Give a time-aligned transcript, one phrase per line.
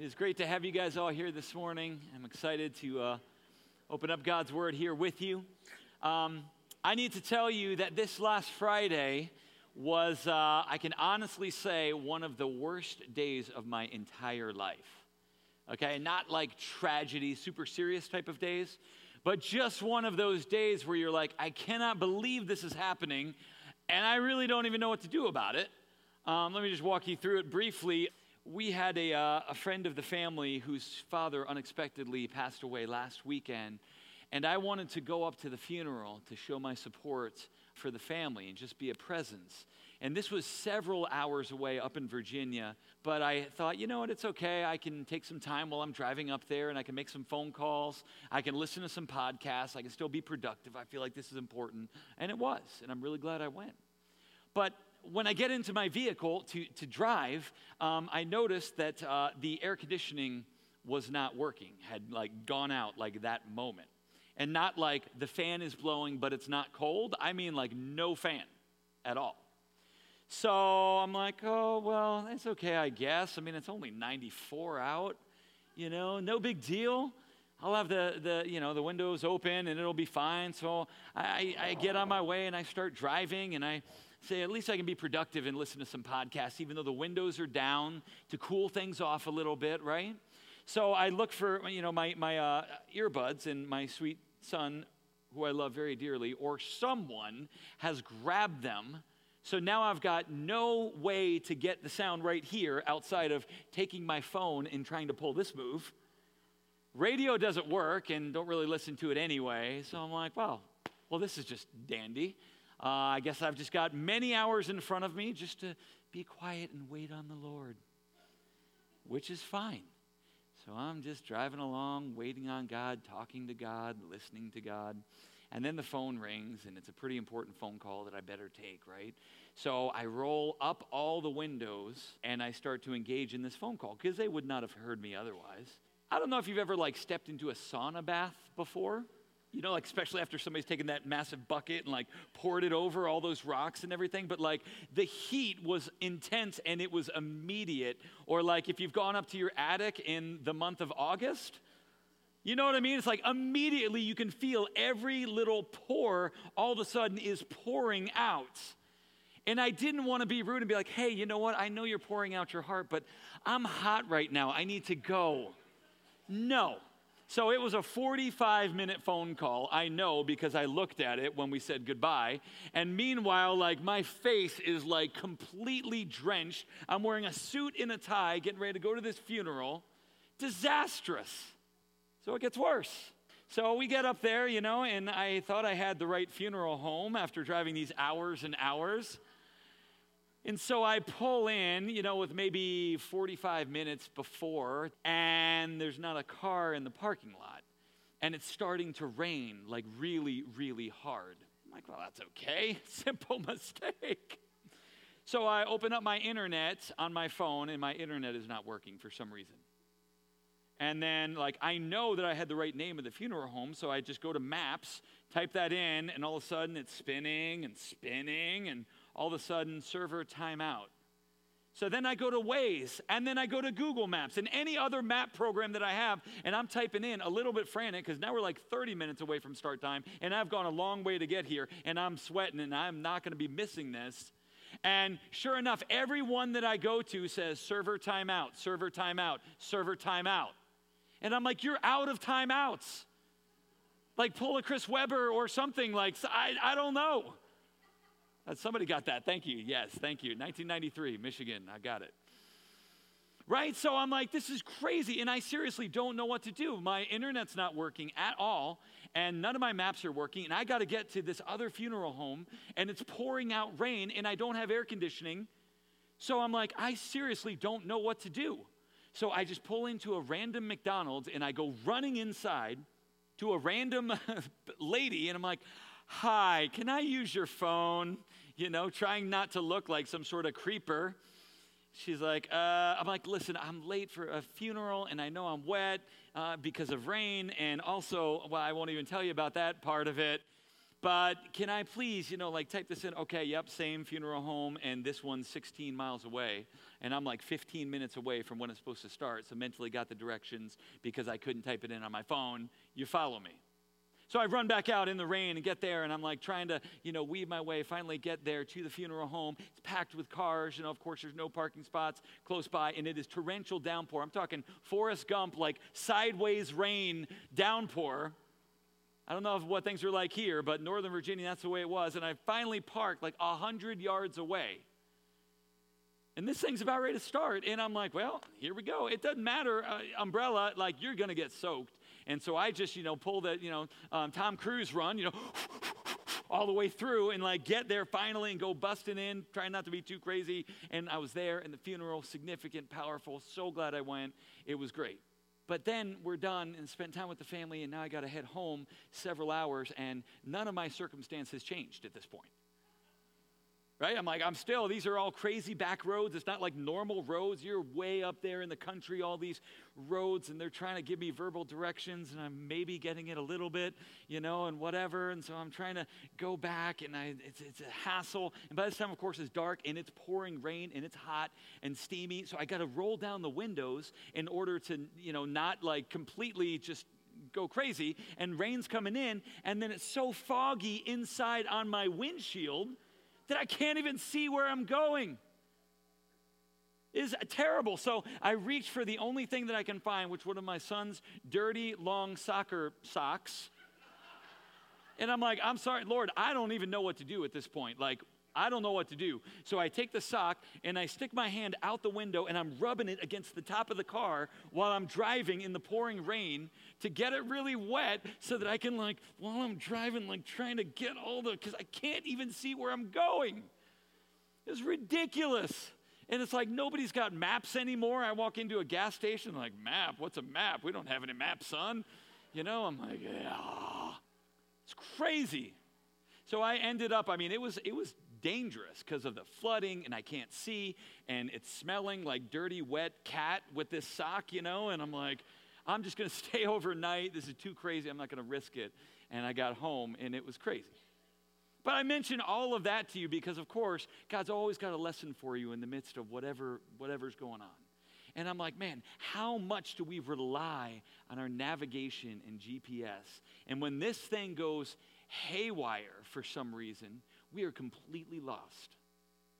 [0.00, 2.00] It is great to have you guys all here this morning.
[2.14, 3.18] I'm excited to uh,
[3.90, 5.42] open up God's Word here with you.
[6.04, 6.44] Um,
[6.84, 9.32] I need to tell you that this last Friday
[9.74, 15.02] was, uh, I can honestly say, one of the worst days of my entire life.
[15.72, 18.78] Okay, not like tragedy, super serious type of days,
[19.24, 23.34] but just one of those days where you're like, I cannot believe this is happening,
[23.88, 25.68] and I really don't even know what to do about it.
[26.24, 28.10] Um, let me just walk you through it briefly
[28.50, 33.26] we had a, uh, a friend of the family whose father unexpectedly passed away last
[33.26, 33.78] weekend.
[34.32, 37.98] And I wanted to go up to the funeral to show my support for the
[37.98, 39.66] family and just be a presence.
[40.00, 42.76] And this was several hours away up in Virginia.
[43.02, 44.64] But I thought, you know what, it's okay.
[44.64, 47.24] I can take some time while I'm driving up there and I can make some
[47.24, 48.04] phone calls.
[48.30, 49.76] I can listen to some podcasts.
[49.76, 50.74] I can still be productive.
[50.76, 51.90] I feel like this is important.
[52.16, 52.60] And it was.
[52.82, 53.74] And I'm really glad I went.
[54.54, 59.30] But when I get into my vehicle to, to drive, um, I noticed that uh,
[59.40, 60.44] the air conditioning
[60.84, 63.88] was not working, had like gone out like that moment.
[64.36, 67.16] And not like the fan is blowing, but it's not cold.
[67.20, 68.44] I mean, like no fan
[69.04, 69.36] at all.
[70.28, 73.38] So I'm like, oh, well, that's okay, I guess.
[73.38, 75.16] I mean, it's only 94 out,
[75.74, 77.12] you know, no big deal.
[77.60, 80.52] I'll have the, the, you know, the windows open and it'll be fine.
[80.52, 83.82] So I, I get on my way and I start driving and I
[84.22, 86.92] say, at least I can be productive and listen to some podcasts, even though the
[86.92, 90.16] windows are down to cool things off a little bit, right?
[90.66, 94.84] So I look for, you know, my, my uh, earbuds, and my sweet son,
[95.34, 99.02] who I love very dearly, or someone has grabbed them.
[99.42, 104.04] So now I've got no way to get the sound right here outside of taking
[104.04, 105.90] my phone and trying to pull this move.
[106.92, 109.82] Radio doesn't work and don't really listen to it anyway.
[109.88, 110.60] So I'm like, well,
[111.08, 112.36] well, this is just dandy.
[112.80, 115.74] Uh, I guess I've just got many hours in front of me just to
[116.12, 117.76] be quiet and wait on the Lord,
[119.04, 119.82] which is fine.
[120.64, 124.96] So I'm just driving along, waiting on God, talking to God, listening to God.
[125.50, 128.50] And then the phone rings, and it's a pretty important phone call that I better
[128.50, 129.14] take, right?
[129.54, 133.76] So I roll up all the windows and I start to engage in this phone
[133.76, 135.68] call because they would not have heard me otherwise.
[136.10, 139.04] I don't know if you've ever like stepped into a sauna bath before.
[139.58, 143.08] You know, like especially after somebody's taken that massive bucket and like poured it over
[143.08, 144.62] all those rocks and everything, but like
[144.94, 148.00] the heat was intense and it was immediate.
[148.26, 151.58] Or like if you've gone up to your attic in the month of August,
[152.44, 152.98] you know what I mean?
[152.98, 158.12] It's like immediately you can feel every little pore all of a sudden is pouring
[158.14, 158.60] out.
[159.44, 161.58] And I didn't want to be rude and be like, hey, you know what?
[161.58, 163.02] I know you're pouring out your heart, but
[163.44, 164.52] I'm hot right now.
[164.52, 165.48] I need to go.
[166.28, 166.76] No.
[167.30, 169.68] So it was a 45 minute phone call.
[169.70, 172.40] I know because I looked at it when we said goodbye.
[172.72, 176.66] And meanwhile, like my face is like completely drenched.
[176.88, 179.84] I'm wearing a suit and a tie, getting ready to go to this funeral.
[180.38, 181.52] Disastrous.
[182.24, 183.12] So it gets worse.
[183.50, 186.78] So we get up there, you know, and I thought I had the right funeral
[186.78, 189.18] home after driving these hours and hours.
[190.48, 196.16] And so I pull in, you know, with maybe 45 minutes before, and there's not
[196.16, 197.60] a car in the parking lot.
[198.22, 201.36] And it's starting to rain, like really, really hard.
[201.66, 202.78] I'm like, well, that's okay.
[202.88, 204.38] Simple mistake.
[205.26, 208.96] So I open up my internet on my phone, and my internet is not working
[208.96, 209.56] for some reason.
[210.80, 213.74] And then, like, I know that I had the right name of the funeral home,
[213.74, 216.94] so I just go to maps, type that in, and all of a sudden it's
[216.94, 218.86] spinning and spinning, and
[219.18, 220.86] all of a sudden, server timeout.
[221.74, 224.78] So then I go to Waze, and then I go to Google Maps and any
[224.78, 228.20] other map program that I have, and I'm typing in a little bit frantic because
[228.20, 231.18] now we're like 30 minutes away from start time, and I've gone a long way
[231.18, 234.32] to get here, and I'm sweating, and I'm not going to be missing this.
[234.84, 239.96] And sure enough, every one that I go to says server timeout, server timeout, server
[239.96, 240.50] timeout.
[241.20, 243.04] And I'm like, you're out of timeouts.
[244.16, 247.34] Like pull a Chris Webber or something like, I, I don't know.
[248.48, 249.24] Uh, somebody got that.
[249.24, 249.58] Thank you.
[249.58, 250.30] Yes, thank you.
[250.30, 251.64] 1993, Michigan.
[251.72, 252.14] I got it.
[253.46, 253.76] Right?
[253.76, 255.20] So I'm like, this is crazy.
[255.20, 256.80] And I seriously don't know what to do.
[256.80, 258.80] My internet's not working at all,
[259.14, 260.44] and none of my maps are working.
[260.44, 262.46] And I got to get to this other funeral home,
[262.76, 265.46] and it's pouring out rain, and I don't have air conditioning.
[266.18, 268.60] So I'm like, I seriously don't know what to do.
[269.12, 272.78] So I just pull into a random McDonald's, and I go running inside
[273.38, 274.12] to a random
[274.80, 275.60] lady, and I'm like,
[276.10, 278.16] Hi, can I use your phone?
[278.58, 281.14] You know, trying not to look like some sort of creeper.
[281.92, 285.64] She's like, uh, I'm like, listen, I'm late for a funeral and I know I'm
[285.64, 286.00] wet
[286.34, 287.50] uh, because of rain.
[287.50, 290.40] And also, well, I won't even tell you about that part of it.
[291.02, 293.14] but can I please, you know, like type this in?
[293.14, 296.66] Okay, yep, same funeral home, and this one's 16 miles away.
[297.00, 299.46] And I'm like 15 minutes away from when it's supposed to start.
[299.46, 302.70] So mentally got the directions because I couldn't type it in on my phone.
[302.96, 303.52] You follow me.
[304.28, 306.68] So I run back out in the rain and get there, and I'm like trying
[306.68, 309.56] to, you know, weave my way, finally get there to the funeral home.
[309.58, 310.76] It's packed with cars.
[310.76, 314.22] You know, of course, there's no parking spots close by, and it is torrential downpour.
[314.22, 318.32] I'm talking Forrest Gump, like sideways rain downpour.
[319.26, 321.88] I don't know what things are like here, but Northern Virginia, that's the way it
[321.88, 322.14] was.
[322.14, 324.78] And I finally parked like 100 yards away.
[326.38, 327.64] And this thing's about ready to start.
[327.66, 329.08] And I'm like, well, here we go.
[329.08, 331.92] It doesn't matter, uh, umbrella, like you're going to get soaked.
[332.28, 335.24] And so I just, you know, pull the, you know, um, Tom Cruise run, you
[335.24, 335.32] know,
[336.50, 339.86] all the way through and like get there finally and go busting in, trying not
[339.86, 340.66] to be too crazy.
[340.90, 343.42] And I was there and the funeral, significant, powerful.
[343.54, 344.34] So glad I went.
[344.66, 345.20] It was great.
[345.66, 348.28] But then we're done and spent time with the family, and now I got to
[348.28, 352.48] head home several hours, and none of my circumstance has changed at this point
[354.00, 354.16] right?
[354.16, 356.34] I'm like, I'm still, these are all crazy back roads.
[356.34, 357.64] It's not like normal roads.
[357.64, 359.60] You're way up there in the country, all these
[360.06, 363.42] roads, and they're trying to give me verbal directions, and I'm maybe getting it a
[363.42, 363.94] little bit,
[364.28, 365.30] you know, and whatever.
[365.30, 366.06] And so I'm trying to
[366.36, 368.54] go back, and I, it's, it's a hassle.
[368.68, 371.50] And by this time, of course, it's dark, and it's pouring rain, and it's hot
[371.82, 372.44] and steamy.
[372.44, 376.10] So I got to roll down the windows in order to, you know, not like
[376.10, 377.06] completely just
[377.52, 378.16] go crazy.
[378.36, 382.88] And rain's coming in, and then it's so foggy inside on my windshield
[383.48, 385.38] that I can't even see where I'm going.
[387.14, 387.96] Is terrible.
[387.96, 390.78] So I reach for the only thing that I can find, which one of my
[390.78, 393.70] son's dirty, long soccer socks.
[395.18, 397.66] And I'm like, I'm sorry, Lord, I don't even know what to do at this
[397.66, 397.98] point.
[397.98, 398.22] Like,
[398.54, 399.40] I don't know what to do.
[399.64, 402.74] So I take the sock and I stick my hand out the window and I'm
[402.78, 406.70] rubbing it against the top of the car while I'm driving in the pouring rain
[407.00, 410.76] to get it really wet so that I can, like, while I'm driving, like, trying
[410.76, 413.62] to get all the, because I can't even see where I'm going.
[414.66, 415.90] It's ridiculous.
[416.28, 418.22] And it's like nobody's got maps anymore.
[418.22, 420.16] I walk into a gas station, like, map?
[420.18, 420.80] What's a map?
[420.82, 422.04] We don't have any maps, son.
[422.52, 424.12] You know, I'm like, yeah.
[424.84, 425.74] It's crazy.
[426.46, 430.04] So I ended up, I mean, it was, it was dangerous because of the flooding
[430.04, 430.96] and I can't see
[431.28, 435.44] and it's smelling like dirty, wet cat with this sock, you know, and I'm like,
[435.86, 437.34] I'm just going to stay overnight.
[437.34, 438.08] This is too crazy.
[438.08, 438.92] I'm not going to risk it.
[439.30, 440.84] And I got home and it was crazy.
[441.88, 444.96] But I mention all of that to you because, of course, God's always got a
[444.98, 447.78] lesson for you in the midst of whatever, whatever's going on.
[448.36, 451.00] And I'm like, man, how much do we rely
[451.30, 453.40] on our navigation and GPS?
[453.68, 454.98] And when this thing goes
[455.28, 457.22] haywire for some reason,
[457.54, 458.96] we are completely lost.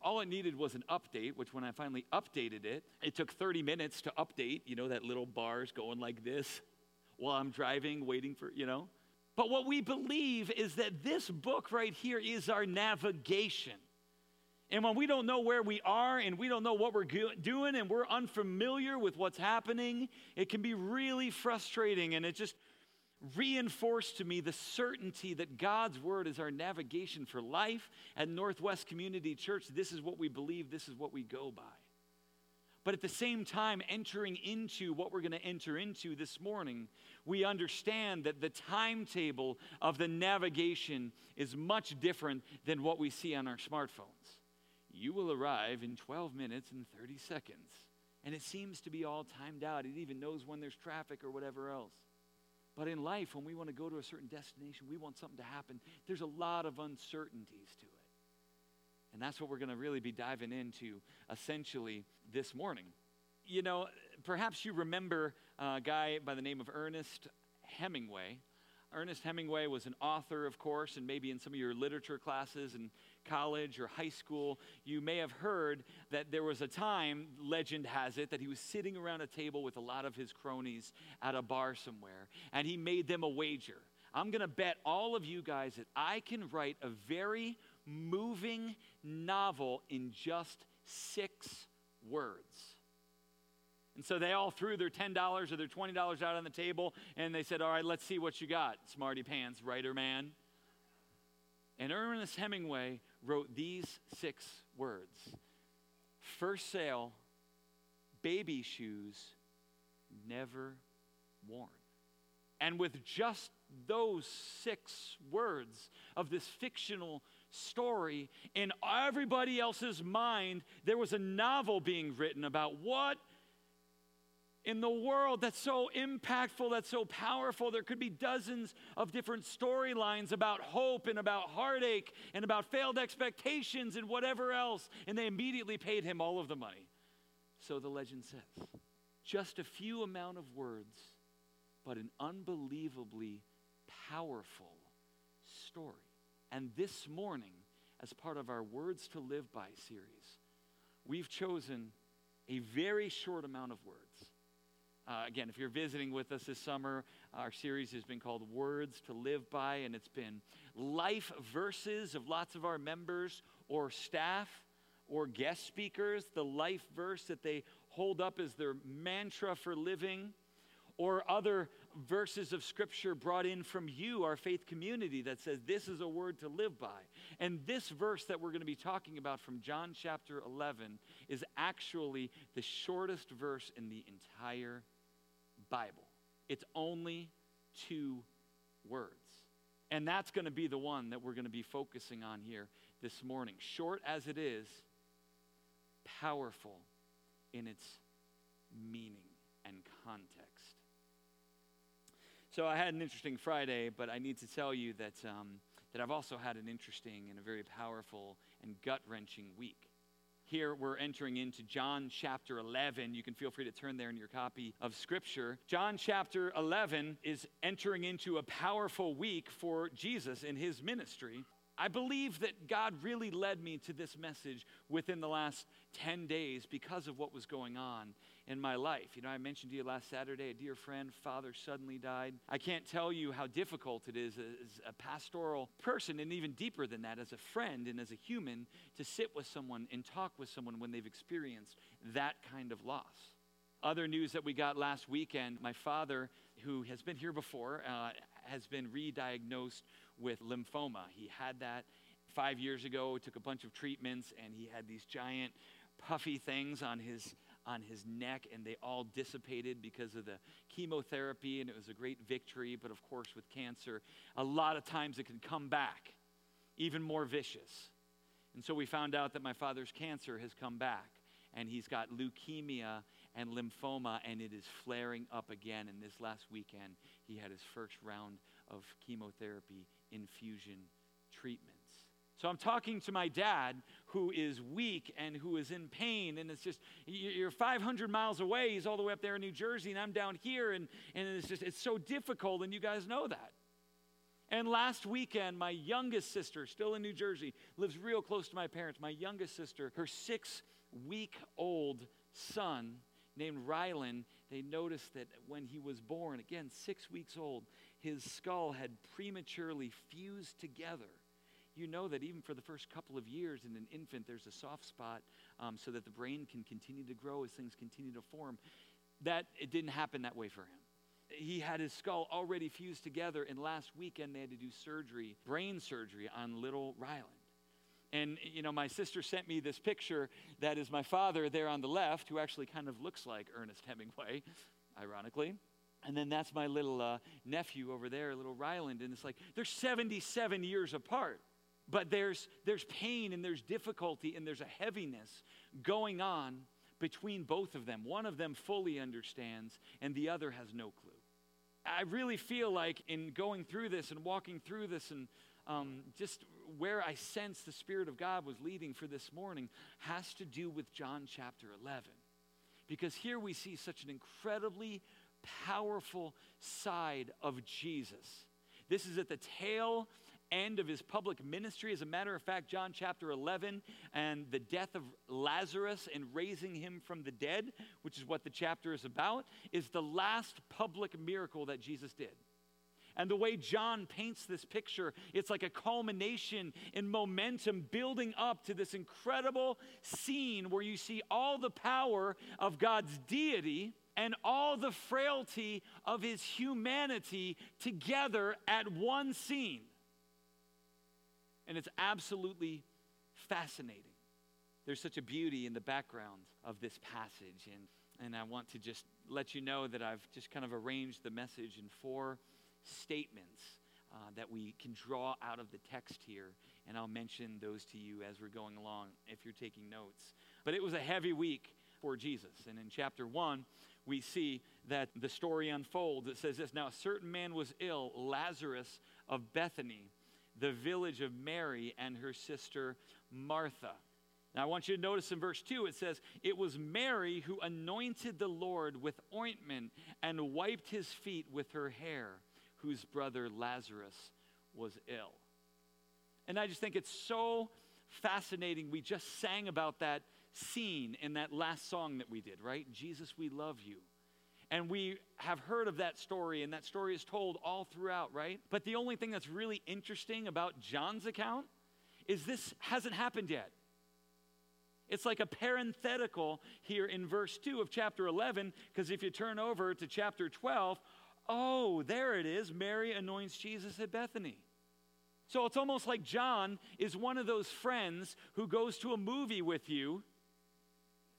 [0.02, 3.62] All it needed was an update, which when I finally updated it, it took 30
[3.62, 4.60] minutes to update.
[4.66, 6.60] You know, that little bar's going like this
[7.16, 8.88] while I'm driving, waiting for, you know.
[9.38, 13.74] But what we believe is that this book right here is our navigation.
[14.68, 17.76] And when we don't know where we are and we don't know what we're doing
[17.76, 22.56] and we're unfamiliar with what's happening, it can be really frustrating and it just
[23.36, 28.88] reinforced to me the certainty that God's word is our navigation for life at Northwest
[28.88, 29.68] Community Church.
[29.72, 31.62] This is what we believe, this is what we go by.
[32.84, 36.88] But at the same time, entering into what we're going to enter into this morning,
[37.24, 43.34] we understand that the timetable of the navigation is much different than what we see
[43.34, 44.38] on our smartphones.
[44.90, 47.86] You will arrive in 12 minutes and 30 seconds.
[48.24, 49.84] And it seems to be all timed out.
[49.84, 51.94] It even knows when there's traffic or whatever else.
[52.76, 55.38] But in life, when we want to go to a certain destination, we want something
[55.38, 57.97] to happen, there's a lot of uncertainties to it.
[59.18, 62.84] And that's what we're going to really be diving into essentially this morning.
[63.44, 63.88] You know,
[64.22, 67.26] perhaps you remember a guy by the name of Ernest
[67.62, 68.38] Hemingway.
[68.92, 72.76] Ernest Hemingway was an author, of course, and maybe in some of your literature classes
[72.76, 72.92] in
[73.24, 75.82] college or high school, you may have heard
[76.12, 79.64] that there was a time, legend has it, that he was sitting around a table
[79.64, 83.28] with a lot of his cronies at a bar somewhere, and he made them a
[83.28, 83.82] wager.
[84.14, 88.74] I'm going to bet all of you guys that I can write a very moving
[89.02, 91.66] novel in just six
[92.08, 92.76] words.
[93.96, 97.34] And so they all threw their $10 or their $20 out on the table and
[97.34, 100.30] they said, All right, let's see what you got, smarty pants, writer man.
[101.80, 104.44] And Ernest Hemingway wrote these six
[104.76, 105.18] words
[106.38, 107.12] First sale,
[108.22, 109.16] baby shoes,
[110.28, 110.76] never
[111.48, 111.68] worn.
[112.60, 113.50] And with just
[113.86, 114.26] those
[114.62, 118.72] six words of this fictional story, in
[119.06, 123.18] everybody else's mind, there was a novel being written about what
[124.64, 127.70] in the world that's so impactful, that's so powerful.
[127.70, 132.98] There could be dozens of different storylines about hope and about heartache and about failed
[132.98, 134.90] expectations and whatever else.
[135.06, 136.86] And they immediately paid him all of the money.
[137.60, 138.66] So the legend says.
[139.24, 141.00] Just a few amount of words,
[141.84, 143.42] but an unbelievably
[144.10, 144.72] powerful
[145.66, 145.94] story.
[146.50, 147.52] And this morning,
[148.02, 150.38] as part of our Words to Live By series,
[151.06, 151.92] we've chosen
[152.48, 154.30] a very short amount of words
[155.08, 159.00] uh, again, if you're visiting with us this summer, our series has been called Words
[159.06, 160.42] to Live By, and it's been
[160.76, 164.50] life verses of lots of our members or staff
[165.08, 170.34] or guest speakers, the life verse that they hold up as their mantra for living,
[170.98, 171.70] or other
[172.06, 176.08] verses of scripture brought in from you, our faith community, that says this is a
[176.08, 177.00] word to live by.
[177.40, 181.44] And this verse that we're going to be talking about from John chapter 11 is
[181.56, 184.82] actually the shortest verse in the entire
[185.70, 186.08] Bible.
[186.48, 187.30] It's only
[187.88, 188.22] two
[188.88, 189.14] words.
[189.90, 192.68] And that's going to be the one that we're going to be focusing on here
[193.02, 193.54] this morning.
[193.58, 194.66] Short as it is,
[196.20, 196.80] powerful
[197.52, 197.84] in its
[198.90, 199.28] meaning
[199.64, 200.57] and context.
[202.50, 205.60] So I had an interesting Friday, but I need to tell you that, um,
[205.92, 209.90] that I've also had an interesting and a very powerful and gut wrenching week.
[210.44, 213.14] Here we're entering into John chapter 11.
[213.14, 215.58] You can feel free to turn there in your copy of Scripture.
[215.66, 221.44] John chapter 11 is entering into a powerful week for Jesus in his ministry.
[221.76, 226.64] I believe that God really led me to this message within the last 10 days
[226.64, 228.14] because of what was going on
[228.48, 229.10] in my life.
[229.14, 232.34] You know, I mentioned to you last Saturday, a dear friend, father suddenly died.
[232.48, 236.86] I can't tell you how difficult it is as a pastoral person, and even deeper
[236.86, 240.32] than that, as a friend and as a human, to sit with someone and talk
[240.38, 241.76] with someone when they've experienced
[242.14, 243.34] that kind of loss.
[243.82, 246.30] Other news that we got last weekend my father,
[246.64, 248.10] who has been here before, uh,
[248.44, 249.84] has been re diagnosed
[250.18, 251.04] with lymphoma.
[251.14, 251.84] He had that
[252.34, 255.52] five years ago, took a bunch of treatments, and he had these giant
[255.98, 257.34] puffy things on his
[257.68, 260.38] on his neck, and they all dissipated because of the
[260.74, 262.76] chemotherapy, and it was a great victory.
[262.80, 264.00] But of course, with cancer,
[264.36, 266.14] a lot of times it can come back
[266.78, 267.90] even more vicious.
[268.54, 271.10] And so we found out that my father's cancer has come back,
[271.54, 273.02] and he's got leukemia
[273.34, 275.88] and lymphoma, and it is flaring up again.
[275.88, 276.96] And this last weekend,
[277.26, 278.38] he had his first round
[278.70, 280.78] of chemotherapy infusion
[281.32, 281.77] treatment.
[282.38, 286.38] So I'm talking to my dad who is weak and who is in pain.
[286.38, 288.74] And it's just, you're 500 miles away.
[288.74, 290.72] He's all the way up there in New Jersey, and I'm down here.
[290.72, 293.52] And, and it's just, it's so difficult, and you guys know that.
[294.50, 298.68] And last weekend, my youngest sister, still in New Jersey, lives real close to my
[298.68, 299.00] parents.
[299.00, 300.62] My youngest sister, her six
[301.06, 302.98] week old son
[303.36, 307.64] named Rylan, they noticed that when he was born, again, six weeks old,
[307.98, 311.17] his skull had prematurely fused together
[311.78, 314.52] you know that even for the first couple of years in an infant, there's a
[314.52, 315.22] soft spot
[315.60, 318.58] um, so that the brain can continue to grow as things continue to form.
[319.22, 320.78] That it didn't happen that way for him.
[321.28, 325.36] He had his skull already fused together, and last weekend they had to do surgery,
[325.46, 327.26] brain surgery, on little Ryland.
[328.12, 330.30] And, you know, my sister sent me this picture
[330.60, 333.84] that is my father there on the left, who actually kind of looks like Ernest
[333.86, 334.42] Hemingway,
[335.00, 335.54] ironically.
[336.06, 339.02] And then that's my little uh, nephew over there, little Ryland.
[339.02, 341.40] And it's like, they're 77 years apart.
[341.90, 345.30] But there's, there's pain and there's difficulty and there's a heaviness
[345.82, 346.58] going on
[347.00, 348.02] between both of them.
[348.04, 351.12] One of them fully understands, and the other has no clue.
[351.86, 355.28] I really feel like in going through this and walking through this and
[355.66, 356.44] um, just
[356.78, 359.68] where I sense the Spirit of God was leading for this morning
[359.98, 362.04] has to do with John chapter 11.
[362.88, 365.02] Because here we see such an incredibly
[365.66, 368.46] powerful side of Jesus.
[368.88, 370.08] This is at the tail
[370.50, 371.92] end of his public ministry.
[371.92, 376.74] As a matter of fact, John chapter 11 and the death of Lazarus and raising
[376.74, 381.18] him from the dead, which is what the chapter is about, is the last public
[381.18, 382.36] miracle that Jesus did.
[383.16, 388.64] And the way John paints this picture, it's like a culmination in momentum building up
[388.66, 394.76] to this incredible scene where you see all the power of God's deity and all
[394.76, 399.82] the frailty of his humanity together at one scene.
[401.68, 402.82] And it's absolutely
[403.48, 404.14] fascinating.
[404.86, 407.68] There's such a beauty in the background of this passage.
[407.70, 407.88] And,
[408.24, 411.30] and I want to just let you know that I've just kind of arranged the
[411.30, 412.38] message in four
[412.82, 413.62] statements
[414.10, 416.54] uh, that we can draw out of the text here.
[416.88, 420.32] And I'll mention those to you as we're going along if you're taking notes.
[420.64, 422.66] But it was a heavy week for Jesus.
[422.66, 423.66] And in chapter one,
[424.06, 426.28] we see that the story unfolds.
[426.28, 430.10] It says this Now, a certain man was ill, Lazarus of Bethany,
[430.60, 432.96] the village of Mary and her sister
[433.30, 433.92] Martha.
[434.54, 437.60] Now, I want you to notice in verse 2, it says, It was Mary who
[437.60, 442.30] anointed the Lord with ointment and wiped his feet with her hair,
[442.78, 444.16] whose brother Lazarus
[444.74, 445.32] was ill.
[446.46, 447.68] And I just think it's so
[448.08, 448.90] fascinating.
[448.90, 450.22] We just sang about that
[450.54, 452.90] scene in that last song that we did, right?
[452.90, 453.98] Jesus, we love you.
[454.70, 458.60] And we have heard of that story, and that story is told all throughout, right?
[458.70, 461.66] But the only thing that's really interesting about John's account
[462.26, 463.70] is this hasn't happened yet.
[465.08, 469.58] It's like a parenthetical here in verse 2 of chapter 11, because if you turn
[469.58, 470.98] over to chapter 12,
[471.48, 472.72] oh, there it is.
[472.72, 474.58] Mary anoints Jesus at Bethany.
[475.46, 479.62] So it's almost like John is one of those friends who goes to a movie
[479.62, 480.22] with you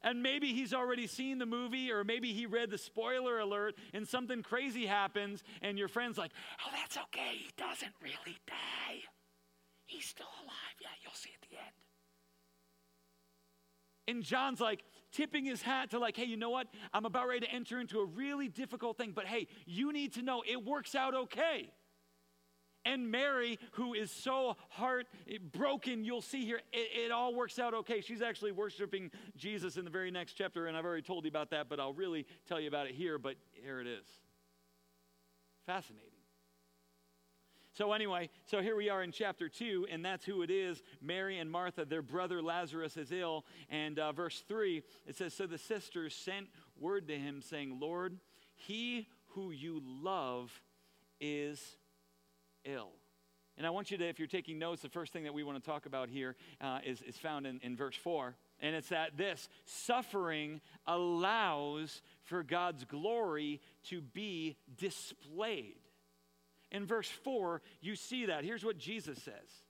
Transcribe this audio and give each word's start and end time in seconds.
and 0.02 0.24
maybe 0.24 0.54
he's 0.54 0.74
already 0.74 1.08
seen 1.08 1.38
the 1.38 1.46
movie, 1.46 1.92
or 1.92 2.04
maybe 2.04 2.34
he 2.34 2.46
read 2.46 2.70
the 2.70 2.78
spoiler 2.78 3.40
alert 3.40 3.76
and 3.94 4.08
something 4.08 4.44
crazy 4.44 4.86
happens, 4.86 5.44
and 5.62 5.78
your 5.78 5.88
friend's 5.88 6.18
like, 6.18 6.32
Oh, 6.66 6.70
that's 6.74 6.98
okay. 6.98 7.36
He 7.38 7.50
doesn't 7.58 7.94
really 8.02 8.38
die. 8.48 9.00
He's 9.86 10.06
still 10.06 10.30
alive. 10.44 10.76
Yeah, 10.82 10.90
you'll 11.04 11.14
see 11.14 11.32
at 11.34 11.50
the 11.50 11.58
end. 11.58 11.76
And 14.08 14.24
John's 14.24 14.60
like 14.60 14.84
tipping 15.12 15.46
his 15.46 15.62
hat 15.62 15.92
to, 15.92 16.00
like, 16.00 16.16
hey, 16.16 16.26
you 16.26 16.38
know 16.38 16.50
what? 16.50 16.68
I'm 16.94 17.06
about 17.06 17.28
ready 17.28 17.46
to 17.46 17.52
enter 17.52 17.80
into 17.80 18.00
a 18.00 18.06
really 18.06 18.48
difficult 18.48 18.98
thing, 18.98 19.12
but 19.16 19.26
hey, 19.26 19.48
you 19.66 19.94
need 19.94 20.14
to 20.14 20.22
know 20.22 20.44
it 20.50 20.66
works 20.66 20.96
out 20.96 21.14
okay. 21.14 21.72
And 22.86 23.12
Mary, 23.12 23.60
who 23.74 23.94
is 23.94 24.10
so 24.10 24.56
heart 24.70 25.08
broken, 25.52 26.04
you'll 26.04 26.22
see 26.22 26.46
here, 26.46 26.62
it, 26.72 27.06
it, 27.06 27.12
all 27.12 27.36
works 27.36 27.60
out 27.60 27.74
okay. 27.74 28.02
She's 28.02 28.22
actually 28.22 28.52
worshiping 28.52 29.12
Jesus 29.36 29.78
in 29.78 29.84
the 29.84 29.92
very 29.92 30.12
next 30.12 30.34
chapter, 30.34 30.68
and 30.68 30.78
I've 30.78 30.86
already 30.86 31.02
told 31.02 31.26
you 31.26 31.30
about 31.30 31.50
that, 31.52 31.68
but 31.70 31.80
I'll 31.80 31.94
really 31.94 32.26
tell 32.48 32.60
you 32.60 32.68
about 32.68 32.88
it 32.88 32.96
here. 32.96 33.18
But 33.18 33.36
here 33.52 33.82
it 33.82 33.88
is. 33.88 34.06
Fascinating. 35.66 36.10
So, 37.74 37.94
anyway, 37.94 38.30
so 38.46 38.62
here 38.62 38.76
we 38.76 38.90
are 38.90 39.04
in 39.04 39.12
chapter 39.12 39.48
2, 39.48 39.88
and 39.92 40.04
that's 40.04 40.26
who 40.26 40.42
it 40.42 40.50
is 40.50 40.82
Mary 41.02 41.38
and 41.38 41.50
Martha. 41.50 41.86
Their 41.86 42.02
brother 42.02 42.42
Lazarus 42.42 42.98
is 42.98 43.12
ill. 43.12 43.46
And 43.70 44.00
uh, 44.00 44.12
verse 44.12 44.44
3, 44.48 44.84
it 45.06 45.16
says 45.16 45.34
So 45.34 45.48
the 45.48 45.58
sisters 45.58 46.14
sent 46.14 46.48
word 46.78 47.08
to 47.08 47.18
him, 47.18 47.42
saying, 47.42 47.78
Lord, 47.80 48.18
he 48.56 49.08
who 49.28 49.52
you 49.52 49.82
love 49.86 50.52
is 51.22 51.78
ill. 52.66 52.92
And 53.60 53.68
I 53.68 53.72
want 53.72 53.92
you 53.92 53.98
to, 53.98 54.08
if 54.08 54.20
you're 54.20 54.28
taking 54.28 54.58
notes, 54.58 54.82
the 54.82 54.90
first 54.90 55.12
thing 55.12 55.26
that 55.26 55.34
we 55.34 55.44
want 55.44 55.62
to 55.62 55.70
talk 55.70 55.86
about 55.86 56.08
here 56.08 56.38
uh, 56.62 56.80
is 56.86 57.02
is, 57.02 57.18
found 57.18 57.46
in, 57.46 57.60
in 57.62 57.76
verse 57.76 57.96
4. 57.96 58.34
And 58.62 58.74
it's 58.74 58.88
that 58.88 59.18
this 59.18 59.50
suffering 59.66 60.62
allows 60.88 62.02
for 62.24 62.42
God's 62.42 62.86
glory 62.86 63.60
to 63.90 64.02
be 64.02 64.56
displayed. 64.78 65.76
In 66.72 66.86
verse 66.86 67.10
4, 67.10 67.62
you 67.82 67.98
see 67.98 68.28
that. 68.28 68.46
Here's 68.46 68.64
what 68.64 68.78
Jesus 68.78 69.22
says. 69.22 69.64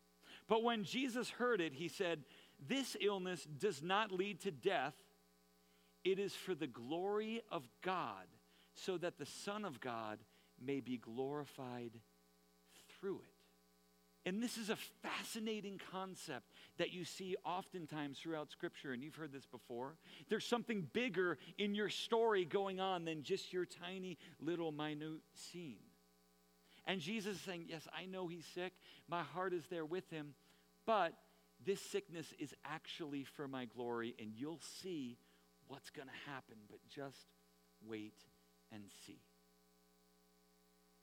But 0.47 0.63
when 0.63 0.83
Jesus 0.83 1.31
heard 1.31 1.59
it, 1.59 1.73
he 1.73 1.87
said, 1.87 2.25
This 2.67 2.95
illness 3.01 3.47
does 3.57 3.81
not 3.81 4.11
lead 4.11 4.41
to 4.41 4.51
death, 4.51 4.95
it 6.03 6.19
is 6.19 6.33
for 6.33 6.53
the 6.53 6.67
glory 6.67 7.41
of 7.51 7.67
God, 7.81 8.27
so 8.75 8.97
that 8.99 9.17
the 9.17 9.25
Son 9.25 9.65
of 9.65 9.79
God 9.79 10.19
may 10.61 10.79
be 10.79 10.97
glorified 10.97 11.99
through 12.99 13.19
it. 13.19 13.39
And 14.25 14.43
this 14.43 14.57
is 14.57 14.69
a 14.69 14.77
fascinating 15.01 15.79
concept 15.91 16.51
that 16.77 16.93
you 16.93 17.05
see 17.05 17.35
oftentimes 17.45 18.19
throughout 18.19 18.51
Scripture, 18.51 18.91
and 18.91 19.01
you've 19.01 19.15
heard 19.15 19.31
this 19.31 19.45
before. 19.45 19.95
There's 20.27 20.45
something 20.45 20.87
bigger 20.93 21.37
in 21.57 21.73
your 21.73 21.89
story 21.89 22.45
going 22.45 22.79
on 22.79 23.05
than 23.05 23.23
just 23.23 23.53
your 23.53 23.65
tiny 23.65 24.17
little 24.39 24.71
minute 24.71 25.21
scene. 25.33 25.77
And 26.85 26.99
Jesus 26.99 27.37
is 27.37 27.41
saying, 27.41 27.65
Yes, 27.67 27.87
I 27.97 28.05
know 28.05 28.27
he's 28.27 28.45
sick. 28.53 28.73
My 29.07 29.23
heart 29.23 29.53
is 29.53 29.63
there 29.69 29.85
with 29.85 30.09
him. 30.09 30.33
But 30.85 31.13
this 31.65 31.81
sickness 31.81 32.33
is 32.39 32.53
actually 32.65 33.23
for 33.23 33.47
my 33.47 33.65
glory, 33.65 34.15
and 34.19 34.31
you'll 34.35 34.61
see 34.81 35.17
what's 35.67 35.89
going 35.89 36.07
to 36.07 36.31
happen. 36.31 36.55
But 36.69 36.79
just 36.89 37.27
wait 37.87 38.17
and 38.71 38.83
see. 39.05 39.21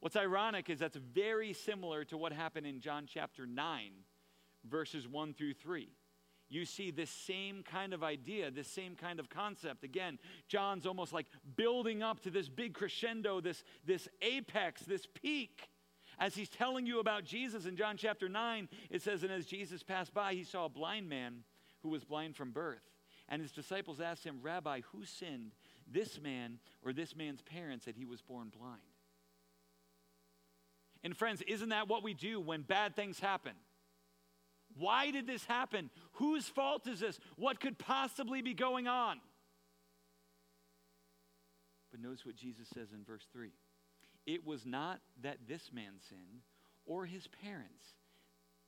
What's 0.00 0.16
ironic 0.16 0.70
is 0.70 0.78
that's 0.78 0.96
very 0.96 1.52
similar 1.52 2.04
to 2.06 2.16
what 2.16 2.32
happened 2.32 2.66
in 2.66 2.80
John 2.80 3.06
chapter 3.12 3.46
9, 3.46 3.90
verses 4.68 5.08
1 5.08 5.34
through 5.34 5.54
3. 5.54 5.88
You 6.48 6.64
see 6.64 6.90
this 6.90 7.10
same 7.10 7.64
kind 7.64 7.92
of 7.92 8.04
idea, 8.04 8.50
this 8.50 8.68
same 8.68 8.94
kind 8.94 9.18
of 9.18 9.28
concept. 9.28 9.82
Again, 9.82 10.18
John's 10.48 10.86
almost 10.86 11.12
like 11.12 11.26
building 11.56 12.02
up 12.02 12.20
to 12.20 12.30
this 12.30 12.48
big 12.48 12.72
crescendo, 12.74 13.40
this, 13.40 13.64
this 13.84 14.08
apex, 14.22 14.82
this 14.82 15.06
peak. 15.06 15.68
As 16.18 16.34
he's 16.36 16.48
telling 16.48 16.86
you 16.86 17.00
about 17.00 17.24
Jesus 17.24 17.66
in 17.66 17.76
John 17.76 17.96
chapter 17.96 18.28
9, 18.28 18.68
it 18.90 19.02
says, 19.02 19.22
And 19.22 19.32
as 19.32 19.44
Jesus 19.44 19.82
passed 19.82 20.14
by, 20.14 20.34
he 20.34 20.44
saw 20.44 20.66
a 20.66 20.70
blind 20.70 21.08
man 21.08 21.42
who 21.82 21.88
was 21.88 22.04
blind 22.04 22.36
from 22.36 22.52
birth. 22.52 22.82
And 23.28 23.42
his 23.42 23.50
disciples 23.50 24.00
asked 24.00 24.24
him, 24.24 24.38
Rabbi, 24.40 24.82
who 24.92 25.04
sinned, 25.04 25.52
this 25.90 26.20
man 26.20 26.58
or 26.84 26.92
this 26.92 27.16
man's 27.16 27.42
parents, 27.42 27.86
that 27.86 27.96
he 27.96 28.04
was 28.04 28.22
born 28.22 28.52
blind? 28.56 28.80
And 31.06 31.16
friends, 31.16 31.40
isn't 31.46 31.68
that 31.68 31.86
what 31.86 32.02
we 32.02 32.14
do 32.14 32.40
when 32.40 32.62
bad 32.62 32.96
things 32.96 33.20
happen? 33.20 33.52
Why 34.76 35.12
did 35.12 35.24
this 35.24 35.44
happen? 35.44 35.88
Whose 36.14 36.48
fault 36.48 36.88
is 36.88 36.98
this? 36.98 37.20
What 37.36 37.60
could 37.60 37.78
possibly 37.78 38.42
be 38.42 38.54
going 38.54 38.88
on? 38.88 39.20
But 41.92 42.00
notice 42.00 42.26
what 42.26 42.34
Jesus 42.34 42.66
says 42.74 42.88
in 42.92 43.04
verse 43.04 43.24
3 43.32 43.52
It 44.26 44.44
was 44.44 44.66
not 44.66 44.98
that 45.22 45.38
this 45.46 45.70
man 45.72 45.92
sinned 46.08 46.42
or 46.84 47.06
his 47.06 47.28
parents, 47.40 47.86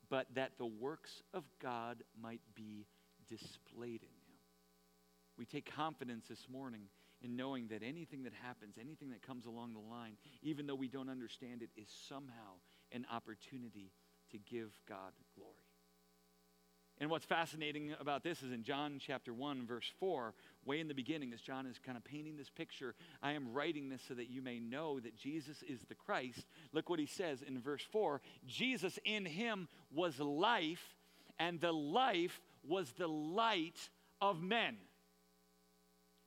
but 0.08 0.28
that 0.36 0.52
the 0.58 0.66
works 0.66 1.24
of 1.34 1.42
God 1.60 2.04
might 2.22 2.42
be 2.54 2.86
displayed 3.28 4.04
in 4.04 4.08
him. 4.08 4.38
We 5.36 5.44
take 5.44 5.74
confidence 5.74 6.26
this 6.28 6.46
morning 6.48 6.82
in 7.22 7.36
knowing 7.36 7.68
that 7.68 7.82
anything 7.82 8.22
that 8.24 8.32
happens, 8.42 8.76
anything 8.80 9.10
that 9.10 9.22
comes 9.22 9.46
along 9.46 9.72
the 9.72 9.80
line, 9.80 10.16
even 10.42 10.66
though 10.66 10.74
we 10.74 10.88
don't 10.88 11.10
understand 11.10 11.62
it, 11.62 11.70
is 11.76 11.88
somehow 12.08 12.60
an 12.92 13.06
opportunity 13.12 13.92
to 14.30 14.38
give 14.38 14.70
God 14.88 15.12
glory. 15.36 15.54
And 17.00 17.10
what's 17.10 17.24
fascinating 17.24 17.94
about 18.00 18.24
this 18.24 18.42
is 18.42 18.50
in 18.50 18.64
John 18.64 18.98
chapter 18.98 19.32
1, 19.32 19.66
verse 19.66 19.90
4, 20.00 20.34
way 20.64 20.80
in 20.80 20.88
the 20.88 20.94
beginning, 20.94 21.32
as 21.32 21.40
John 21.40 21.64
is 21.64 21.78
kind 21.78 21.96
of 21.96 22.02
painting 22.02 22.36
this 22.36 22.50
picture, 22.50 22.96
I 23.22 23.32
am 23.32 23.52
writing 23.52 23.88
this 23.88 24.02
so 24.08 24.14
that 24.14 24.28
you 24.28 24.42
may 24.42 24.58
know 24.58 24.98
that 24.98 25.16
Jesus 25.16 25.62
is 25.62 25.80
the 25.88 25.94
Christ. 25.94 26.44
Look 26.72 26.90
what 26.90 26.98
he 26.98 27.06
says 27.06 27.42
in 27.42 27.60
verse 27.60 27.84
4 27.92 28.20
Jesus 28.46 28.98
in 29.04 29.24
him 29.24 29.68
was 29.94 30.18
life, 30.18 30.96
and 31.38 31.60
the 31.60 31.72
life 31.72 32.40
was 32.66 32.92
the 32.98 33.06
light 33.06 33.90
of 34.20 34.42
men. 34.42 34.76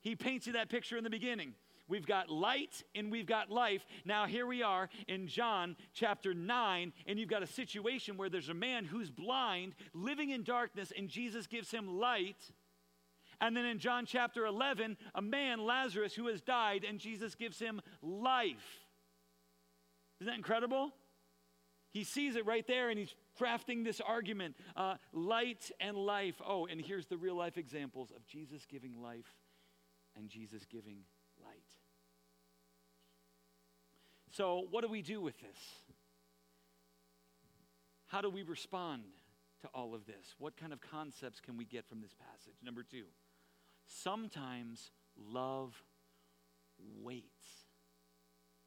He 0.02 0.14
paints 0.14 0.46
you 0.46 0.52
that 0.54 0.68
picture 0.68 0.98
in 0.98 1.04
the 1.04 1.10
beginning. 1.10 1.54
We've 1.88 2.06
got 2.06 2.30
light 2.30 2.82
and 2.94 3.10
we've 3.10 3.26
got 3.26 3.50
life. 3.50 3.84
Now, 4.04 4.26
here 4.26 4.46
we 4.46 4.62
are 4.62 4.88
in 5.08 5.26
John 5.26 5.76
chapter 5.92 6.32
9, 6.32 6.92
and 7.06 7.18
you've 7.18 7.28
got 7.28 7.42
a 7.42 7.46
situation 7.46 8.16
where 8.16 8.28
there's 8.28 8.48
a 8.48 8.54
man 8.54 8.84
who's 8.84 9.10
blind, 9.10 9.74
living 9.92 10.30
in 10.30 10.42
darkness, 10.42 10.92
and 10.96 11.08
Jesus 11.08 11.46
gives 11.46 11.70
him 11.70 11.98
light. 11.98 12.50
And 13.40 13.56
then 13.56 13.64
in 13.64 13.78
John 13.78 14.06
chapter 14.06 14.46
11, 14.46 14.96
a 15.14 15.22
man, 15.22 15.64
Lazarus, 15.64 16.14
who 16.14 16.28
has 16.28 16.40
died, 16.40 16.84
and 16.88 16.98
Jesus 16.98 17.34
gives 17.34 17.58
him 17.58 17.80
life. 18.00 18.86
Isn't 20.20 20.30
that 20.30 20.36
incredible? 20.36 20.92
He 21.90 22.04
sees 22.04 22.36
it 22.36 22.46
right 22.46 22.66
there 22.66 22.88
and 22.88 22.98
he's 22.98 23.14
crafting 23.38 23.84
this 23.84 24.00
argument 24.00 24.56
uh, 24.76 24.94
light 25.12 25.70
and 25.78 25.94
life. 25.96 26.40
Oh, 26.46 26.64
and 26.64 26.80
here's 26.80 27.06
the 27.06 27.18
real 27.18 27.36
life 27.36 27.58
examples 27.58 28.10
of 28.16 28.26
Jesus 28.26 28.64
giving 28.64 29.02
life 29.02 29.41
and 30.16 30.28
Jesus 30.28 30.64
giving 30.70 30.98
light. 31.42 31.62
So, 34.30 34.66
what 34.70 34.82
do 34.82 34.88
we 34.88 35.02
do 35.02 35.20
with 35.20 35.38
this? 35.40 35.58
How 38.06 38.20
do 38.20 38.30
we 38.30 38.42
respond 38.42 39.02
to 39.62 39.68
all 39.74 39.94
of 39.94 40.06
this? 40.06 40.34
What 40.38 40.56
kind 40.56 40.72
of 40.72 40.80
concepts 40.80 41.40
can 41.40 41.56
we 41.56 41.64
get 41.64 41.86
from 41.86 42.00
this 42.00 42.14
passage? 42.14 42.56
Number 42.62 42.82
two, 42.82 43.04
sometimes 43.86 44.90
love 45.16 45.82
waits. 47.02 47.44